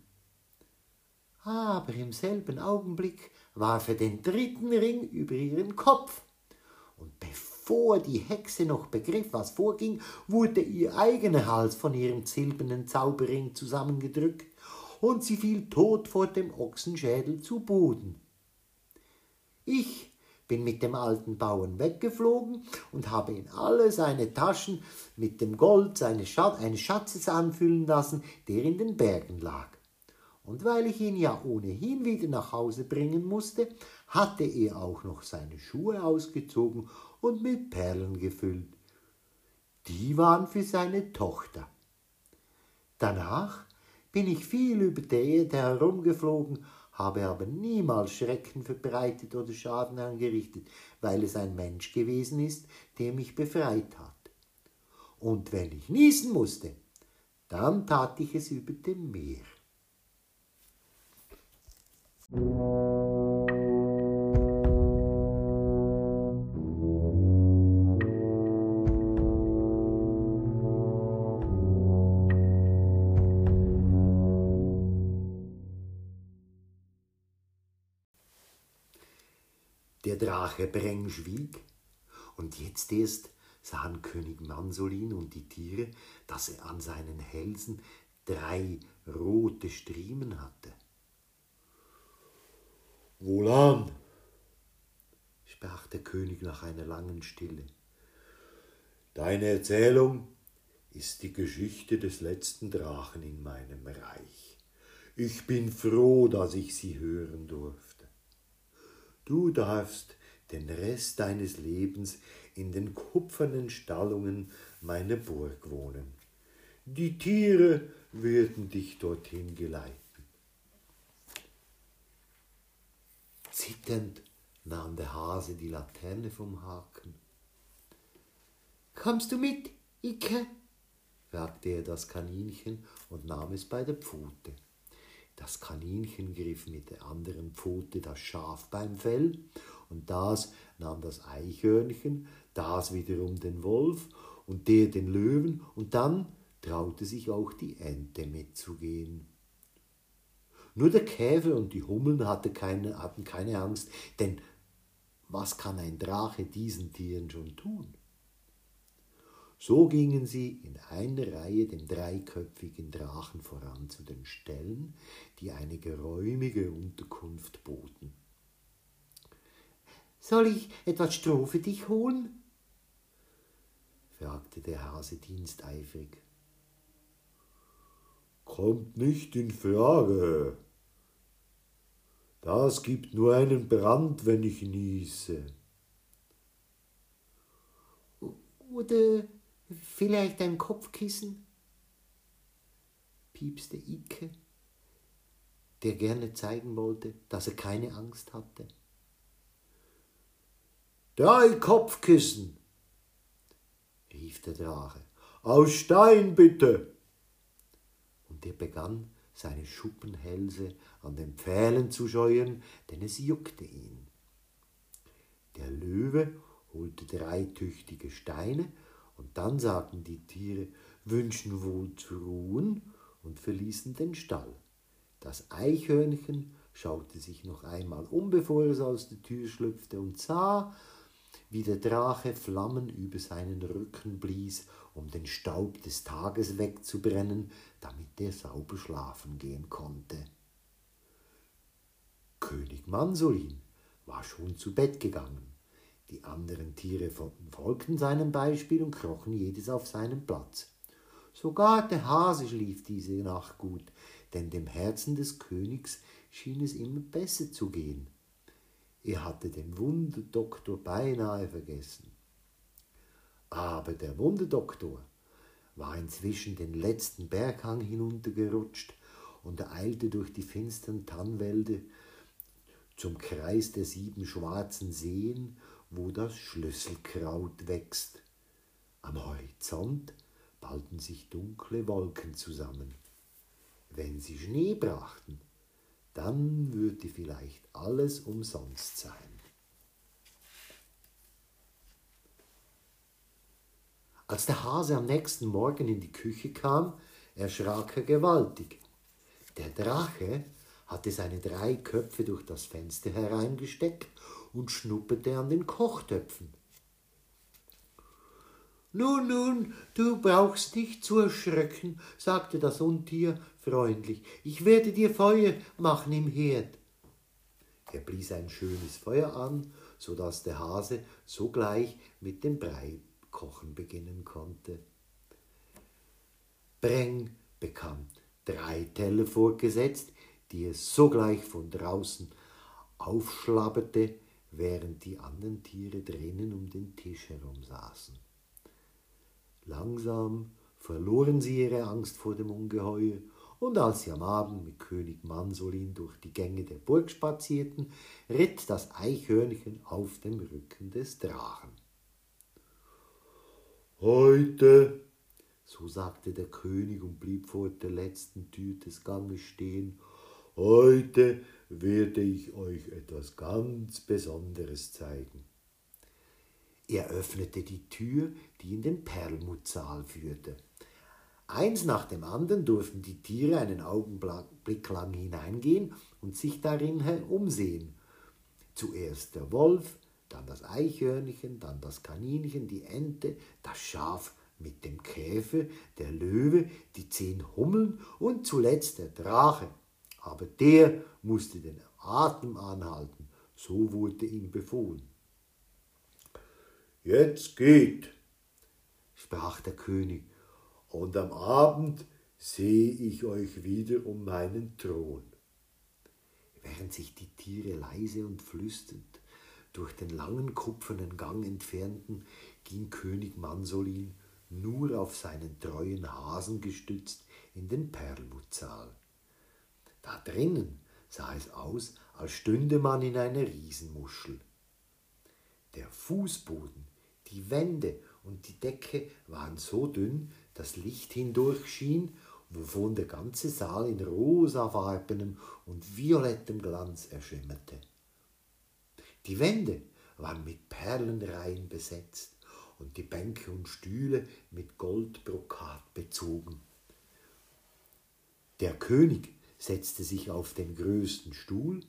Aber 1.44 1.92
im 1.94 2.12
selben 2.12 2.58
Augenblick 2.58 3.32
warf 3.54 3.88
er 3.88 3.96
den 3.96 4.22
dritten 4.22 4.68
Ring 4.68 5.08
über 5.08 5.34
ihren 5.34 5.74
Kopf. 5.74 6.22
Und 6.96 7.18
bevor 7.18 7.51
Bevor 7.64 8.00
die 8.00 8.18
Hexe 8.18 8.64
noch 8.64 8.88
begriff, 8.88 9.28
was 9.30 9.52
vorging, 9.52 10.00
wurde 10.26 10.60
ihr 10.60 10.96
eigener 10.96 11.46
Hals 11.46 11.76
von 11.76 11.94
ihrem 11.94 12.26
silbernen 12.26 12.88
Zauberring 12.88 13.54
zusammengedrückt, 13.54 14.46
und 15.00 15.22
sie 15.22 15.36
fiel 15.36 15.70
tot 15.70 16.08
vor 16.08 16.26
dem 16.26 16.52
Ochsenschädel 16.58 17.40
zu 17.40 17.60
Boden. 17.60 18.20
Ich 19.64 20.10
bin 20.48 20.64
mit 20.64 20.82
dem 20.82 20.96
alten 20.96 21.38
Bauern 21.38 21.78
weggeflogen 21.78 22.64
und 22.90 23.12
habe 23.12 23.30
in 23.30 23.48
alle 23.50 23.92
seine 23.92 24.34
Taschen 24.34 24.82
mit 25.16 25.40
dem 25.40 25.56
Gold 25.56 25.96
seines 25.96 26.30
Schat 26.30 26.58
eines 26.58 26.80
Schatzes 26.80 27.28
anfüllen 27.28 27.86
lassen, 27.86 28.24
der 28.48 28.64
in 28.64 28.78
den 28.78 28.96
Bergen 28.96 29.40
lag. 29.40 29.68
und 30.44 30.64
weil 30.64 30.86
ich 30.86 31.00
ihn 31.00 31.16
ja 31.16 31.40
ohnehin 31.44 32.04
wieder 32.04 32.28
nach 32.28 32.52
Hause 32.52 32.84
bringen 32.84 33.24
musste, 33.24 33.68
hatte 34.08 34.44
er 34.44 34.82
auch 34.82 35.04
noch 35.04 35.22
seine 35.22 35.58
Schuhe 35.58 36.02
ausgezogen 36.02 36.88
und 37.22 37.42
mit 37.42 37.70
Perlen 37.70 38.18
gefüllt. 38.18 38.68
Die 39.86 40.16
waren 40.18 40.46
für 40.46 40.62
seine 40.62 41.12
Tochter. 41.12 41.66
Danach 42.98 43.64
bin 44.12 44.26
ich 44.26 44.44
viel 44.44 44.82
über 44.82 45.00
der 45.00 45.24
Erde 45.24 45.56
herumgeflogen, 45.56 46.64
habe 46.92 47.24
aber 47.24 47.46
niemals 47.46 48.12
Schrecken 48.12 48.62
verbreitet 48.62 49.34
oder 49.34 49.52
Schaden 49.52 49.98
angerichtet, 49.98 50.68
weil 51.00 51.24
es 51.24 51.34
ein 51.36 51.56
Mensch 51.56 51.92
gewesen 51.92 52.40
ist, 52.40 52.66
der 52.98 53.12
mich 53.12 53.34
befreit 53.34 53.98
hat. 53.98 54.30
Und 55.18 55.52
wenn 55.52 55.72
ich 55.72 55.88
niesen 55.88 56.32
musste, 56.32 56.74
dann 57.48 57.86
tat 57.86 58.20
ich 58.20 58.34
es 58.34 58.50
über 58.50 58.72
dem 58.72 59.10
Meer. 59.10 59.44
Der 80.12 80.28
Drache 80.28 80.66
Breng 80.66 81.08
schwieg, 81.08 81.58
und 82.36 82.60
jetzt 82.60 82.92
erst 82.92 83.30
sahen 83.62 84.02
König 84.02 84.42
Mansolin 84.42 85.14
und 85.14 85.32
die 85.32 85.48
Tiere, 85.48 85.90
dass 86.26 86.50
er 86.50 86.66
an 86.66 86.82
seinen 86.82 87.18
Hälsen 87.18 87.80
drei 88.26 88.78
rote 89.06 89.70
Striemen 89.70 90.38
hatte. 90.38 90.70
Wohlan, 93.20 93.90
sprach 95.46 95.86
der 95.86 96.00
König 96.00 96.42
nach 96.42 96.62
einer 96.62 96.84
langen 96.84 97.22
Stille. 97.22 97.64
Deine 99.14 99.46
Erzählung 99.46 100.28
ist 100.90 101.22
die 101.22 101.32
Geschichte 101.32 101.98
des 101.98 102.20
letzten 102.20 102.70
Drachen 102.70 103.22
in 103.22 103.42
meinem 103.42 103.86
Reich. 103.86 104.58
Ich 105.16 105.46
bin 105.46 105.72
froh, 105.72 106.28
dass 106.28 106.52
ich 106.52 106.76
sie 106.76 106.98
hören 106.98 107.48
durfte. 107.48 107.91
Du 109.24 109.50
darfst 109.50 110.16
den 110.50 110.68
Rest 110.68 111.20
deines 111.20 111.58
Lebens 111.58 112.18
in 112.54 112.72
den 112.72 112.94
kupfernen 112.94 113.70
Stallungen 113.70 114.50
meiner 114.80 115.16
Burg 115.16 115.70
wohnen. 115.70 116.12
Die 116.84 117.16
Tiere 117.16 117.88
werden 118.12 118.68
dich 118.68 118.98
dorthin 118.98 119.54
geleiten. 119.54 119.96
Zitternd 123.50 124.22
nahm 124.64 124.96
der 124.96 125.14
Hase 125.14 125.54
die 125.54 125.68
Laterne 125.68 126.30
vom 126.30 126.62
Haken. 126.62 127.14
Kommst 128.94 129.32
du 129.32 129.38
mit, 129.38 129.70
Icke? 130.02 130.46
fragte 131.30 131.70
er 131.70 131.82
das 131.82 132.08
Kaninchen 132.08 132.84
und 133.08 133.24
nahm 133.24 133.52
es 133.52 133.64
bei 133.64 133.84
der 133.84 133.94
Pfote. 133.94 134.54
Das 135.36 135.60
Kaninchen 135.60 136.34
griff 136.34 136.66
mit 136.66 136.90
der 136.90 137.04
anderen 137.04 137.52
Pfote 137.52 138.00
das 138.00 138.18
Schaf 138.18 138.68
beim 138.68 138.96
Fell 138.96 139.38
und 139.88 140.08
das 140.10 140.52
nahm 140.78 141.00
das 141.00 141.24
Eichhörnchen, 141.26 142.26
das 142.54 142.92
wiederum 142.92 143.40
den 143.40 143.62
Wolf 143.62 144.08
und 144.46 144.68
der 144.68 144.88
den 144.88 145.08
Löwen 145.08 145.62
und 145.74 145.94
dann 145.94 146.26
traute 146.60 147.04
sich 147.04 147.30
auch 147.30 147.52
die 147.52 147.78
Ente 147.78 148.26
mitzugehen. 148.26 149.26
Nur 150.74 150.90
der 150.90 151.04
Käfer 151.04 151.56
und 151.56 151.72
die 151.72 151.82
Hummeln 151.82 152.26
hatten 152.26 152.52
keine, 152.52 153.02
hatten 153.02 153.24
keine 153.24 153.58
Angst, 153.58 153.90
denn 154.18 154.40
was 155.28 155.58
kann 155.58 155.78
ein 155.78 155.98
Drache 155.98 156.44
diesen 156.44 156.92
Tieren 156.92 157.30
schon 157.30 157.56
tun? 157.56 157.94
So 159.64 159.86
gingen 159.86 160.26
sie 160.26 160.60
in 160.64 160.76
einer 160.90 161.34
Reihe 161.34 161.68
dem 161.68 161.86
dreiköpfigen 161.86 162.90
Drachen 162.90 163.42
voran 163.42 163.88
zu 163.90 164.02
den 164.02 164.24
Ställen, 164.24 164.94
die 165.38 165.52
eine 165.52 165.78
geräumige 165.78 166.72
Unterkunft 166.72 167.62
boten. 167.62 168.12
Soll 170.18 170.48
ich 170.48 170.68
etwas 170.84 171.14
Stroh 171.14 171.46
für 171.46 171.60
dich 171.60 171.88
holen? 171.88 172.42
fragte 174.18 174.60
der 174.62 174.82
Hase 174.82 175.18
diensteifrig. 175.18 176.20
Kommt 178.44 178.96
nicht 178.96 179.36
in 179.36 179.52
Frage. 179.52 180.56
Das 182.40 182.82
gibt 182.82 183.14
nur 183.14 183.36
einen 183.36 183.68
Brand, 183.68 184.26
wenn 184.26 184.42
ich 184.42 184.62
niese. 184.62 185.46
Oder 188.58 189.22
Vielleicht 189.70 190.40
ein 190.40 190.58
Kopfkissen? 190.58 191.46
piepste 193.42 193.76
Ike, 193.76 194.30
der 195.82 195.96
gerne 195.96 196.32
zeigen 196.32 196.76
wollte, 196.76 197.14
dass 197.28 197.48
er 197.48 197.56
keine 197.56 197.92
Angst 197.94 198.32
hatte. 198.32 198.68
Drei 201.16 201.56
Kopfkissen, 201.56 202.56
rief 204.12 204.40
der 204.42 204.54
Drache. 204.54 205.02
Aus 205.42 205.72
Stein 205.72 206.36
bitte. 206.36 206.94
Und 208.28 208.46
er 208.46 208.52
begann, 208.52 209.10
seine 209.34 209.66
Schuppenhälse 209.66 210.76
an 211.02 211.16
den 211.16 211.34
Pfählen 211.34 211.90
zu 211.90 212.06
scheuern, 212.06 212.62
denn 212.90 213.02
es 213.02 213.18
juckte 213.18 213.64
ihn. 213.64 214.06
Der 215.56 215.68
Löwe 215.68 216.40
holte 216.72 217.06
drei 217.06 217.44
tüchtige 217.46 218.10
Steine 218.10 218.72
und 219.22 219.38
dann 219.38 219.58
sagten 219.60 220.02
die 220.02 220.26
Tiere, 220.26 220.66
wünschen 221.04 221.62
wohl 221.62 221.94
zu 221.94 222.18
ruhen 222.18 222.82
und 223.22 223.38
verließen 223.38 223.94
den 223.94 224.14
Stall. 224.14 224.52
Das 225.20 225.50
Eichhörnchen 225.50 226.50
schaute 226.72 227.20
sich 227.20 227.44
noch 227.44 227.62
einmal 227.62 228.04
um, 228.06 228.30
bevor 228.30 228.64
es 228.64 228.80
aus 228.80 229.08
der 229.08 229.22
Tür 229.22 229.46
schlüpfte 229.48 230.00
und 230.00 230.18
sah, 230.18 230.74
wie 231.50 231.62
der 231.62 231.76
Drache 231.76 232.34
Flammen 232.34 232.88
über 232.88 233.20
seinen 233.20 233.62
Rücken 233.62 234.18
blies, 234.18 234.66
um 234.94 235.08
den 235.10 235.26
Staub 235.26 235.80
des 235.82 236.02
Tages 236.02 236.58
wegzubrennen, 236.58 237.50
damit 237.80 238.20
er 238.20 238.32
sauber 238.32 238.76
schlafen 238.76 239.38
gehen 239.38 239.70
konnte. 239.70 240.24
König 242.40 242.88
Mansolin 242.88 243.60
war 244.04 244.24
schon 244.24 244.56
zu 244.56 244.74
Bett 244.74 244.98
gegangen. 244.98 245.51
Die 246.12 246.24
anderen 246.24 246.76
Tiere 246.76 247.10
folgten 247.50 247.96
seinem 247.96 248.32
Beispiel 248.32 248.82
und 248.82 248.94
krochen 248.94 249.32
jedes 249.32 249.70
auf 249.70 249.86
seinen 249.86 250.26
Platz. 250.26 250.68
Sogar 251.32 251.88
der 251.88 252.06
Hase 252.06 252.46
schlief 252.46 252.84
diese 252.84 253.12
Nacht 253.12 253.56
gut, 253.56 253.84
denn 254.34 254.50
dem 254.50 254.66
Herzen 254.66 255.16
des 255.16 255.38
Königs 255.38 256.00
schien 256.30 256.62
es 256.62 256.74
immer 256.74 257.00
besser 257.00 257.50
zu 257.50 257.70
gehen. 257.70 258.08
Er 259.02 259.24
hatte 259.24 259.48
den 259.48 259.78
Wunderdoktor 259.78 260.76
beinahe 260.84 261.48
vergessen. 261.48 262.10
Aber 263.48 263.94
der 263.94 264.18
Wunderdoktor 264.18 265.02
war 265.76 265.96
inzwischen 265.96 266.56
den 266.56 266.74
letzten 266.74 267.28
Berghang 267.28 267.80
hinuntergerutscht 267.80 268.92
und 269.42 269.66
eilte 269.72 270.10
durch 270.10 270.30
die 270.30 270.42
finstern 270.42 271.06
Tannwälder 271.06 271.78
zum 272.98 273.16
Kreis 273.16 273.72
der 273.72 273.86
sieben 273.86 274.26
schwarzen 274.26 274.92
Seen 274.92 275.56
wo 275.92 276.10
das 276.10 276.36
Schlüsselkraut 276.36 277.68
wächst. 277.68 278.22
Am 279.02 279.22
Horizont 279.24 280.14
ballten 280.60 280.98
sich 280.98 281.28
dunkle 281.28 281.86
Wolken 281.86 282.34
zusammen. 282.34 282.94
Wenn 283.90 284.20
sie 284.20 284.38
Schnee 284.38 284.74
brachten, 284.74 285.38
dann 286.14 286.72
würde 286.72 287.08
vielleicht 287.08 287.62
alles 287.74 288.20
umsonst 288.20 288.98
sein. 288.98 289.12
Als 294.26 294.46
der 294.46 294.64
Hase 294.64 294.96
am 294.96 295.04
nächsten 295.04 295.46
Morgen 295.46 295.88
in 295.88 296.00
die 296.00 296.12
Küche 296.12 296.54
kam, 296.54 296.98
erschrak 297.34 297.98
er 297.98 298.02
gewaltig. 298.04 298.80
Der 299.58 299.68
Drache 299.68 300.44
hatte 300.86 301.10
seine 301.10 301.38
drei 301.38 301.76
Köpfe 301.76 302.24
durch 302.24 302.46
das 302.46 302.64
Fenster 302.64 303.10
hereingesteckt 303.10 304.08
und 304.52 304.70
schnupperte 304.70 305.36
an 305.36 305.50
den 305.50 305.66
Kochtöpfen. 305.66 306.52
Nun, 308.94 309.26
nun, 309.26 309.74
du 309.94 310.20
brauchst 310.20 310.76
nicht 310.76 311.02
zu 311.02 311.18
erschrecken, 311.18 311.98
sagte 312.18 312.58
das 312.58 312.80
Untier 312.82 313.40
freundlich. 313.60 314.22
Ich 314.44 314.66
werde 314.66 314.92
dir 314.92 315.14
Feuer 315.14 315.54
machen 315.78 316.12
im 316.12 316.28
Herd. 316.28 316.78
Er 317.90 318.00
blies 318.00 318.32
ein 318.32 318.50
schönes 318.50 318.96
Feuer 318.96 319.34
an, 319.34 319.72
so 319.98 320.14
dass 320.14 320.42
der 320.42 320.58
Hase 320.58 321.04
sogleich 321.24 321.96
mit 322.20 322.44
dem 322.44 322.58
Brei 322.58 323.00
kochen 323.30 323.74
beginnen 323.74 324.24
konnte. 324.24 324.78
Breng 326.80 327.36
bekam 327.60 328.06
drei 328.44 328.84
Teller 328.94 329.26
vorgesetzt, 329.26 330.12
die 330.50 330.66
es 330.66 330.94
sogleich 330.94 331.42
von 331.44 331.70
draußen 331.70 332.30
aufschlabberte, 332.98 334.14
während 334.52 335.04
die 335.04 335.18
anderen 335.18 335.62
Tiere 335.62 336.02
drinnen 336.02 336.52
um 336.52 336.70
den 336.70 336.94
Tisch 336.94 337.30
herum 337.30 337.62
saßen. 337.62 338.14
Langsam 339.64 340.52
verloren 340.78 341.40
sie 341.40 341.62
ihre 341.62 341.84
Angst 341.84 342.16
vor 342.16 342.34
dem 342.34 342.50
Ungeheuer, 342.50 343.18
und 343.60 343.78
als 343.78 344.02
sie 344.02 344.10
am 344.10 344.24
Abend 344.24 344.64
mit 344.64 344.80
König 344.80 345.22
Mansolin 345.22 345.94
durch 345.94 346.16
die 346.16 346.32
Gänge 346.32 346.64
der 346.64 346.78
Burg 346.78 347.08
spazierten, 347.08 347.92
ritt 348.28 348.68
das 348.68 348.92
Eichhörnchen 348.92 349.80
auf 349.84 350.18
dem 350.18 350.40
Rücken 350.40 350.90
des 350.90 351.20
Drachen. 351.20 351.70
Heute, 354.00 355.00
so 355.64 355.86
sagte 355.86 356.32
der 356.32 356.46
König 356.46 357.04
und 357.04 357.20
blieb 357.20 357.46
vor 357.46 357.68
der 357.68 357.90
letzten 357.90 358.50
Tür 358.50 358.74
des 358.74 359.04
Ganges 359.04 359.42
stehen, 359.42 360.00
heute 360.56 361.44
werde 361.80 362.20
ich 362.20 362.52
euch 362.54 362.88
etwas 362.88 363.36
ganz 363.36 364.00
Besonderes 364.00 364.92
zeigen. 364.92 365.44
Er 366.88 367.08
öffnete 367.08 367.62
die 367.62 367.88
Tür, 367.88 368.32
die 368.60 368.74
in 368.74 368.82
den 368.82 369.04
Perlmuttsaal 369.04 370.04
führte. 370.04 370.56
Eins 371.46 371.84
nach 371.84 372.06
dem 372.06 372.24
anderen 372.24 372.64
durften 372.64 373.02
die 373.02 373.22
Tiere 373.22 373.58
einen 373.58 373.80
Augenblick 373.80 374.88
lang 374.88 375.12
hineingehen 375.12 375.94
und 376.20 376.36
sich 376.36 376.60
darin 376.60 377.02
umsehen. 377.28 377.94
Zuerst 378.74 379.34
der 379.34 379.52
Wolf, 379.52 379.96
dann 380.28 380.46
das 380.46 380.64
Eichhörnchen, 380.64 381.60
dann 381.60 381.80
das 381.80 382.02
Kaninchen, 382.02 382.68
die 382.68 382.84
Ente, 382.84 383.36
das 383.62 383.78
Schaf 383.78 384.34
mit 384.58 384.84
dem 384.84 385.02
Käfer, 385.02 385.66
der 385.98 386.10
Löwe, 386.10 386.70
die 386.96 387.08
zehn 387.08 387.44
Hummeln 387.56 388.00
und 388.18 388.46
zuletzt 388.46 388.98
der 388.98 389.08
Drache. 389.08 389.68
Aber 390.22 390.46
der 390.46 391.02
musste 391.22 391.60
den 391.60 391.80
Atem 391.98 392.56
anhalten, 392.56 393.28
so 393.54 393.92
wurde 393.92 394.24
ihm 394.24 394.50
befohlen. 394.50 395.08
Jetzt 397.04 397.56
geht, 397.56 398.14
sprach 399.14 399.60
der 399.60 399.74
König, 399.74 400.24
und 400.88 401.16
am 401.16 401.32
Abend 401.32 402.06
sehe 402.38 402.90
ich 402.92 403.24
euch 403.24 403.64
wieder 403.64 404.06
um 404.06 404.24
meinen 404.24 404.76
Thron. 404.76 405.24
Während 406.62 406.92
sich 406.92 407.14
die 407.14 407.34
Tiere 407.34 407.76
leise 407.76 408.24
und 408.24 408.42
flüsternd 408.42 409.20
durch 409.72 409.92
den 409.94 410.10
langen 410.10 410.54
kupfernen 410.54 411.16
Gang 411.16 411.44
entfernten, 411.44 412.24
ging 412.62 412.90
König 412.90 413.36
Mansolin 413.36 414.14
nur 414.50 415.00
auf 415.00 415.16
seinen 415.16 415.58
treuen 415.58 416.12
Hasen 416.12 416.60
gestützt 416.60 417.24
in 417.54 417.68
den 417.68 417.90
Perlmuttsaal. 417.90 418.94
Da 420.02 420.20
drinnen 420.24 420.80
sah 421.08 421.34
es 421.34 421.50
aus, 421.50 421.94
als 422.14 422.32
stünde 422.32 422.78
man 422.78 423.02
in 423.02 423.16
einer 423.16 423.46
Riesenmuschel. 423.46 424.40
Der 425.74 425.88
Fußboden, 425.88 426.86
die 427.28 427.50
Wände 427.50 427.98
und 428.24 428.46
die 428.48 428.58
Decke 428.60 429.10
waren 429.26 429.56
so 429.56 429.86
dünn, 429.86 430.32
dass 430.54 430.76
Licht 430.76 431.12
hindurch 431.12 431.66
schien, 431.66 432.14
wovon 432.50 432.94
der 432.94 433.06
ganze 433.06 433.48
Saal 433.48 433.88
in 433.88 434.04
rosafarbenem 434.04 435.38
und 435.64 435.96
violettem 435.96 436.60
Glanz 436.60 437.06
erschimmerte. 437.06 437.80
Die 439.26 439.38
Wände 439.38 439.80
waren 440.18 440.44
mit 440.44 440.68
Perlenreihen 440.68 441.68
besetzt 441.68 442.36
und 442.78 442.96
die 442.96 443.02
Bänke 443.02 443.50
und 443.50 443.68
Stühle 443.68 444.26
mit 444.50 444.76
Goldbrokat 444.76 445.94
bezogen. 445.94 446.60
Der 448.60 448.74
König 448.78 449.34
setzte 449.62 450.02
sich 450.02 450.30
auf 450.30 450.54
den 450.54 450.74
größten 450.74 451.34
Stuhl, 451.34 451.80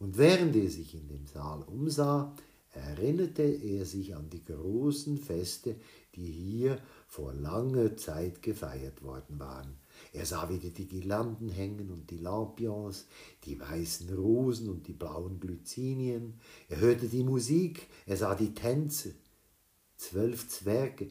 und 0.00 0.18
während 0.18 0.56
er 0.56 0.68
sich 0.68 0.94
in 0.94 1.06
dem 1.06 1.26
Saal 1.26 1.62
umsah, 1.62 2.34
erinnerte 2.72 3.44
er 3.44 3.84
sich 3.84 4.16
an 4.16 4.28
die 4.30 4.44
großen 4.44 5.18
Feste, 5.18 5.76
die 6.16 6.26
hier 6.26 6.78
vor 7.06 7.32
langer 7.32 7.96
Zeit 7.96 8.42
gefeiert 8.42 9.02
worden 9.02 9.38
waren. 9.38 9.76
Er 10.12 10.26
sah 10.26 10.48
wieder 10.48 10.70
die 10.70 10.88
Girlanden 10.88 11.48
hängen 11.50 11.92
und 11.92 12.10
die 12.10 12.18
Lampions, 12.18 13.06
die 13.44 13.60
weißen 13.60 14.12
Rosen 14.12 14.68
und 14.68 14.88
die 14.88 14.92
blauen 14.92 15.38
Glycinien. 15.38 16.40
Er 16.68 16.80
hörte 16.80 17.06
die 17.06 17.22
Musik, 17.22 17.86
er 18.06 18.16
sah 18.16 18.34
die 18.34 18.54
Tänze. 18.54 19.14
Zwölf 19.96 20.48
Zwerge 20.48 21.10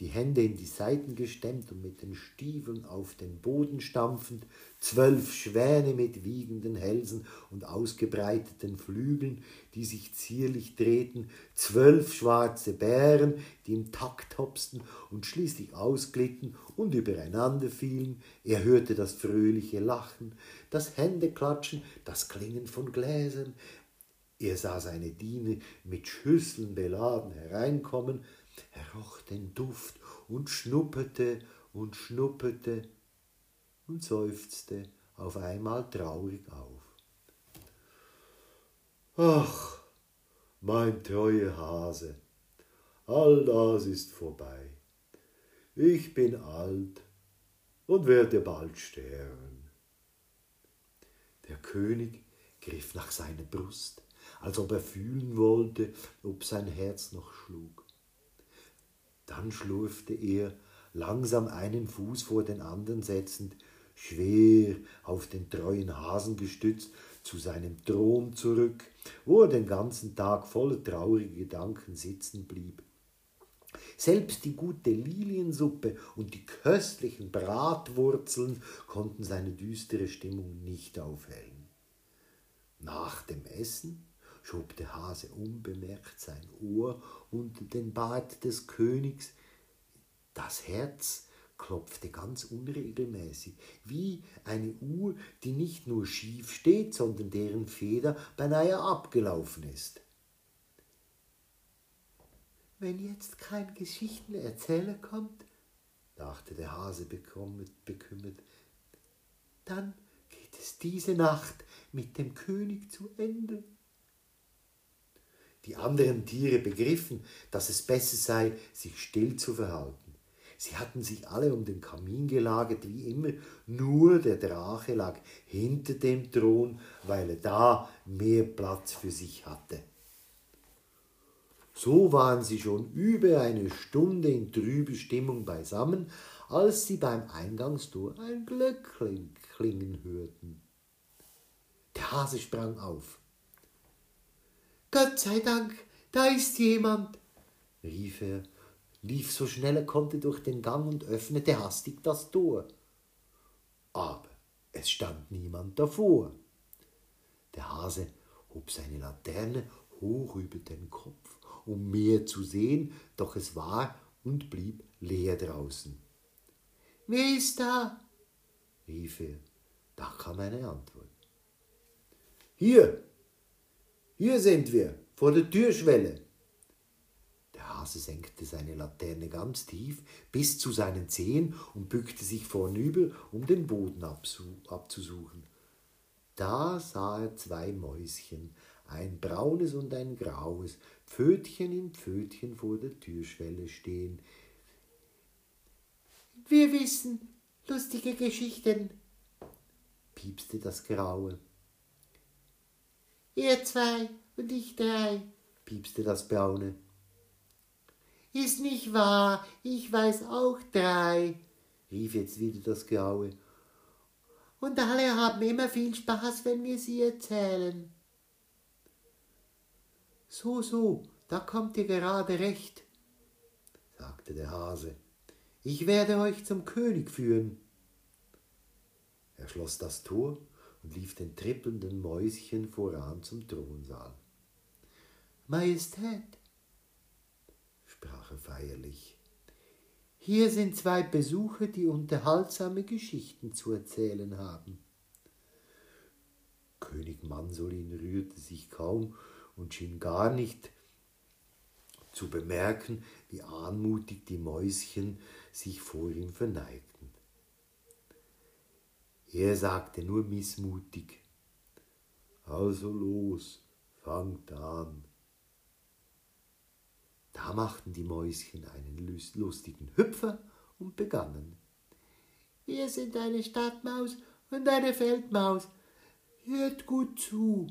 die 0.00 0.08
Hände 0.08 0.42
in 0.42 0.56
die 0.56 0.66
Seiten 0.66 1.14
gestemmt 1.14 1.72
und 1.72 1.82
mit 1.82 2.02
den 2.02 2.14
Stiefeln 2.14 2.84
auf 2.84 3.14
den 3.14 3.38
Boden 3.38 3.80
stampfend, 3.80 4.46
zwölf 4.78 5.32
Schwäne 5.32 5.94
mit 5.94 6.22
wiegenden 6.24 6.76
Hälsen 6.76 7.24
und 7.50 7.64
ausgebreiteten 7.64 8.76
Flügeln, 8.76 9.42
die 9.74 9.86
sich 9.86 10.14
zierlich 10.14 10.76
drehten, 10.76 11.30
zwölf 11.54 12.12
schwarze 12.12 12.74
Bären, 12.74 13.34
die 13.66 13.74
im 13.74 13.90
Takt 13.90 14.36
hopsten 14.36 14.82
und 15.10 15.24
schließlich 15.24 15.74
ausglitten 15.74 16.54
und 16.76 16.94
übereinander 16.94 17.70
fielen. 17.70 18.20
Er 18.44 18.64
hörte 18.64 18.94
das 18.94 19.12
fröhliche 19.12 19.80
Lachen, 19.80 20.32
das 20.68 20.98
Händeklatschen, 20.98 21.82
das 22.04 22.28
Klingen 22.28 22.66
von 22.66 22.92
Gläsern. 22.92 23.54
Er 24.38 24.58
sah 24.58 24.80
seine 24.80 25.10
Diener 25.10 25.56
mit 25.84 26.06
Schüsseln 26.06 26.74
beladen 26.74 27.32
hereinkommen, 27.32 28.20
er 28.72 28.98
roch 28.98 29.20
den 29.22 29.54
Duft 29.54 29.98
und 30.28 30.50
schnupperte 30.50 31.40
und 31.72 31.96
schnupperte 31.96 32.88
und 33.86 34.02
seufzte 34.02 34.88
auf 35.16 35.36
einmal 35.36 35.88
traurig 35.90 36.50
auf. 36.50 36.82
Ach, 39.16 39.78
mein 40.60 41.02
treuer 41.02 41.56
Hase, 41.56 42.16
all 43.06 43.44
das 43.44 43.86
ist 43.86 44.12
vorbei. 44.12 44.70
Ich 45.74 46.12
bin 46.12 46.34
alt 46.36 47.02
und 47.86 48.06
werde 48.06 48.40
bald 48.40 48.78
sterben. 48.78 49.70
Der 51.48 51.56
König 51.56 52.24
griff 52.60 52.94
nach 52.94 53.10
seiner 53.10 53.44
Brust, 53.44 54.02
als 54.40 54.58
ob 54.58 54.72
er 54.72 54.80
fühlen 54.80 55.36
wollte, 55.36 55.92
ob 56.22 56.44
sein 56.44 56.66
Herz 56.66 57.12
noch 57.12 57.32
schlug. 57.32 57.85
Dann 59.26 59.52
schlurfte 59.52 60.14
er, 60.14 60.54
langsam 60.92 61.48
einen 61.48 61.88
Fuß 61.88 62.22
vor 62.22 62.44
den 62.44 62.60
anderen 62.60 63.02
setzend, 63.02 63.56
schwer 63.94 64.76
auf 65.02 65.26
den 65.26 65.50
treuen 65.50 65.96
Hasen 65.96 66.36
gestützt, 66.36 66.92
zu 67.22 67.38
seinem 67.38 67.84
Thron 67.84 68.34
zurück, 68.34 68.84
wo 69.24 69.42
er 69.42 69.48
den 69.48 69.66
ganzen 69.66 70.14
Tag 70.14 70.46
voller 70.46 70.82
trauriger 70.82 71.34
Gedanken 71.34 71.96
sitzen 71.96 72.44
blieb. 72.46 72.82
Selbst 73.96 74.44
die 74.44 74.54
gute 74.54 74.90
Liliensuppe 74.90 75.96
und 76.14 76.34
die 76.34 76.44
köstlichen 76.44 77.30
Bratwurzeln 77.30 78.62
konnten 78.86 79.24
seine 79.24 79.50
düstere 79.50 80.08
Stimmung 80.08 80.62
nicht 80.62 80.98
aufhellen. 80.98 81.68
Nach 82.78 83.22
dem 83.22 83.44
Essen 83.46 84.06
schob 84.46 84.76
der 84.76 84.94
Hase 84.94 85.28
unbemerkt 85.28 86.20
sein 86.20 86.48
Ohr 86.60 87.02
unter 87.32 87.64
den 87.64 87.92
Bart 87.92 88.44
des 88.44 88.68
Königs. 88.68 89.32
Das 90.34 90.68
Herz 90.68 91.26
klopfte 91.58 92.10
ganz 92.10 92.44
unregelmäßig, 92.44 93.56
wie 93.84 94.22
eine 94.44 94.72
Uhr, 94.74 95.16
die 95.42 95.52
nicht 95.52 95.88
nur 95.88 96.06
schief 96.06 96.52
steht, 96.52 96.94
sondern 96.94 97.30
deren 97.30 97.66
Feder 97.66 98.16
beinahe 98.36 98.78
abgelaufen 98.78 99.64
ist. 99.64 100.00
Wenn 102.78 103.00
jetzt 103.00 103.38
kein 103.38 103.74
Geschichtenerzähler 103.74 104.94
kommt, 104.94 105.44
dachte 106.14 106.54
der 106.54 106.76
Hase 106.76 107.06
bekümmert, 107.06 108.42
dann 109.64 109.94
geht 110.28 110.56
es 110.60 110.78
diese 110.78 111.14
Nacht 111.14 111.64
mit 111.90 112.16
dem 112.16 112.34
König 112.34 112.92
zu 112.92 113.10
Ende. 113.16 113.64
Die 115.66 115.76
anderen 115.76 116.24
Tiere 116.24 116.58
begriffen, 116.58 117.24
dass 117.50 117.68
es 117.68 117.82
besser 117.82 118.16
sei, 118.16 118.52
sich 118.72 119.00
still 119.00 119.36
zu 119.36 119.54
verhalten. 119.54 120.14
Sie 120.58 120.76
hatten 120.76 121.02
sich 121.02 121.28
alle 121.28 121.52
um 121.52 121.64
den 121.64 121.80
Kamin 121.80 122.28
gelagert, 122.28 122.88
wie 122.88 123.10
immer, 123.10 123.30
nur 123.66 124.20
der 124.20 124.36
Drache 124.36 124.94
lag 124.94 125.18
hinter 125.44 125.94
dem 125.94 126.30
Thron, 126.32 126.80
weil 127.02 127.28
er 127.30 127.36
da 127.36 127.88
mehr 128.06 128.44
Platz 128.44 128.92
für 128.92 129.10
sich 129.10 129.44
hatte. 129.44 129.82
So 131.74 132.10
waren 132.10 132.42
sie 132.42 132.58
schon 132.58 132.90
über 132.94 133.42
eine 133.42 133.70
Stunde 133.70 134.30
in 134.30 134.50
trübe 134.50 134.94
Stimmung 134.94 135.44
beisammen, 135.44 136.10
als 136.48 136.86
sie 136.86 136.96
beim 136.96 137.28
Eingangstor 137.28 138.14
ein 138.18 138.46
Glöckchen 138.46 139.34
klingen 139.56 140.00
hörten. 140.02 140.62
Der 141.96 142.12
Hase 142.12 142.38
sprang 142.38 142.78
auf. 142.78 143.18
Gott 144.96 145.18
sei 145.18 145.40
Dank, 145.40 145.74
da 146.10 146.24
ist 146.24 146.58
jemand, 146.58 147.18
rief 147.82 148.22
er, 148.22 148.44
lief 149.02 149.30
so 149.30 149.46
schnell 149.46 149.76
er 149.76 149.84
konnte 149.84 150.18
durch 150.18 150.42
den 150.42 150.62
Gang 150.62 150.86
und 150.90 151.04
öffnete 151.04 151.62
hastig 151.62 152.02
das 152.02 152.30
Tor. 152.30 152.66
Aber 153.92 154.30
Es 154.72 154.88
stand 154.88 155.30
niemand 155.30 155.78
davor. 155.78 156.32
Der 157.54 157.70
Hase 157.70 158.06
hob 158.54 158.70
seine 158.70 158.96
Laterne 158.96 159.68
hoch 160.00 160.36
über 160.36 160.60
den 160.60 160.88
Kopf, 160.88 161.40
um 161.66 161.90
mehr 161.90 162.24
zu 162.24 162.42
sehen, 162.42 162.94
doch 163.18 163.36
es 163.36 163.54
war 163.54 164.00
und 164.24 164.48
blieb 164.48 164.82
leer 165.00 165.36
draußen. 165.36 165.94
Wer 167.06 167.36
ist 167.36 167.60
da? 167.60 168.00
rief 168.88 169.20
er. 169.20 169.40
Da 169.94 170.10
kam 170.16 170.40
eine 170.40 170.66
Antwort. 170.66 171.10
Hier, 172.54 173.04
hier 174.18 174.40
sind 174.40 174.72
wir, 174.72 174.94
vor 175.14 175.32
der 175.32 175.50
Türschwelle. 175.50 176.20
Der 177.54 177.68
Hase 177.80 177.98
senkte 177.98 178.44
seine 178.44 178.74
Laterne 178.74 179.28
ganz 179.28 179.66
tief 179.66 180.02
bis 180.32 180.58
zu 180.58 180.72
seinen 180.72 181.08
Zehen 181.08 181.54
und 181.74 181.88
bückte 181.88 182.24
sich 182.24 182.46
vornüber, 182.46 183.14
um 183.32 183.46
den 183.46 183.66
Boden 183.66 184.04
abzusuchen. 184.04 185.44
Da 186.34 186.80
sah 186.80 187.22
er 187.22 187.36
zwei 187.36 187.72
Mäuschen, 187.72 188.54
ein 188.86 189.18
braunes 189.20 189.74
und 189.74 189.92
ein 189.92 190.16
graues, 190.16 190.78
Pfötchen 191.06 191.72
in 191.72 191.90
Pfötchen 191.92 192.56
vor 192.56 192.78
der 192.78 192.98
Türschwelle 193.00 193.68
stehen. 193.68 194.20
Wir 196.48 196.72
wissen 196.72 197.20
lustige 197.66 198.14
Geschichten, 198.14 198.90
piepste 200.14 200.58
das 200.58 200.84
Graue. 200.84 201.38
Ihr 203.38 203.62
zwei 203.64 204.08
und 204.38 204.50
ich 204.50 204.76
drei, 204.76 205.20
piepste 205.66 206.02
das 206.02 206.26
Braune. 206.26 206.74
Ist 208.32 208.60
nicht 208.60 208.94
wahr, 208.94 209.46
ich 209.62 209.92
weiß 209.92 210.22
auch 210.22 210.58
drei, 210.72 211.38
rief 211.90 212.14
jetzt 212.14 212.40
wieder 212.40 212.60
das 212.60 212.86
Graue. 212.86 213.36
Und 214.58 214.80
alle 214.80 215.14
haben 215.14 215.42
immer 215.42 215.68
viel 215.68 215.94
Spaß, 215.94 216.46
wenn 216.46 216.64
wir 216.64 216.78
sie 216.78 217.02
erzählen. 217.02 217.92
So, 220.28 220.62
so, 220.62 221.02
da 221.28 221.38
kommt 221.38 221.76
ihr 221.76 221.86
gerade 221.86 222.38
recht, 222.38 222.84
sagte 223.98 224.32
der 224.32 224.50
Hase. 224.50 224.96
Ich 225.62 225.86
werde 225.86 226.16
euch 226.16 226.46
zum 226.46 226.64
König 226.64 227.10
führen. 227.10 227.60
Er 229.36 229.46
schloss 229.46 229.76
das 229.76 230.04
Tor 230.04 230.38
und 230.86 230.94
lief 230.94 231.16
den 231.16 231.34
trippelnden 231.34 232.00
Mäuschen 232.00 232.68
voran 232.68 233.20
zum 233.22 233.46
Thronsaal. 233.48 234.14
Majestät, 235.48 236.38
sprach 237.86 238.30
er 238.30 238.38
feierlich, 238.38 239.18
hier 240.18 240.48
sind 240.50 240.76
zwei 240.76 241.02
Besucher, 241.02 241.66
die 241.66 241.88
unterhaltsame 241.88 242.84
Geschichten 242.84 243.52
zu 243.52 243.72
erzählen 243.72 244.38
haben. 244.38 244.78
König 246.78 247.24
Mansolin 247.24 247.92
rührte 247.92 248.38
sich 248.38 248.70
kaum 248.70 249.14
und 249.56 249.74
schien 249.74 249.98
gar 249.98 250.32
nicht 250.32 250.70
zu 252.12 252.30
bemerken, 252.30 253.02
wie 253.28 253.42
anmutig 253.42 254.24
die 254.24 254.38
Mäuschen 254.38 255.18
sich 255.50 255.80
vor 255.80 256.10
ihm 256.10 256.32
verneigten. 256.32 256.95
Er 259.38 259.54
sagte 259.54 260.02
nur 260.02 260.24
missmutig, 260.24 261.20
also 262.44 262.90
los, 262.90 263.60
fangt 264.00 264.50
an. 264.50 265.04
Da 267.34 267.52
machten 267.52 267.92
die 267.92 268.02
Mäuschen 268.02 268.64
einen 268.64 268.96
lustigen 269.34 269.90
Hüpfer 269.94 270.38
und 270.78 270.96
begannen. 270.96 271.58
Wir 272.64 272.88
sind 272.88 273.14
eine 273.14 273.42
Stadtmaus 273.42 274.16
und 274.50 274.66
eine 274.70 274.94
Feldmaus. 274.94 275.68
Hört 276.44 276.86
gut 276.86 277.20
zu. 277.20 277.66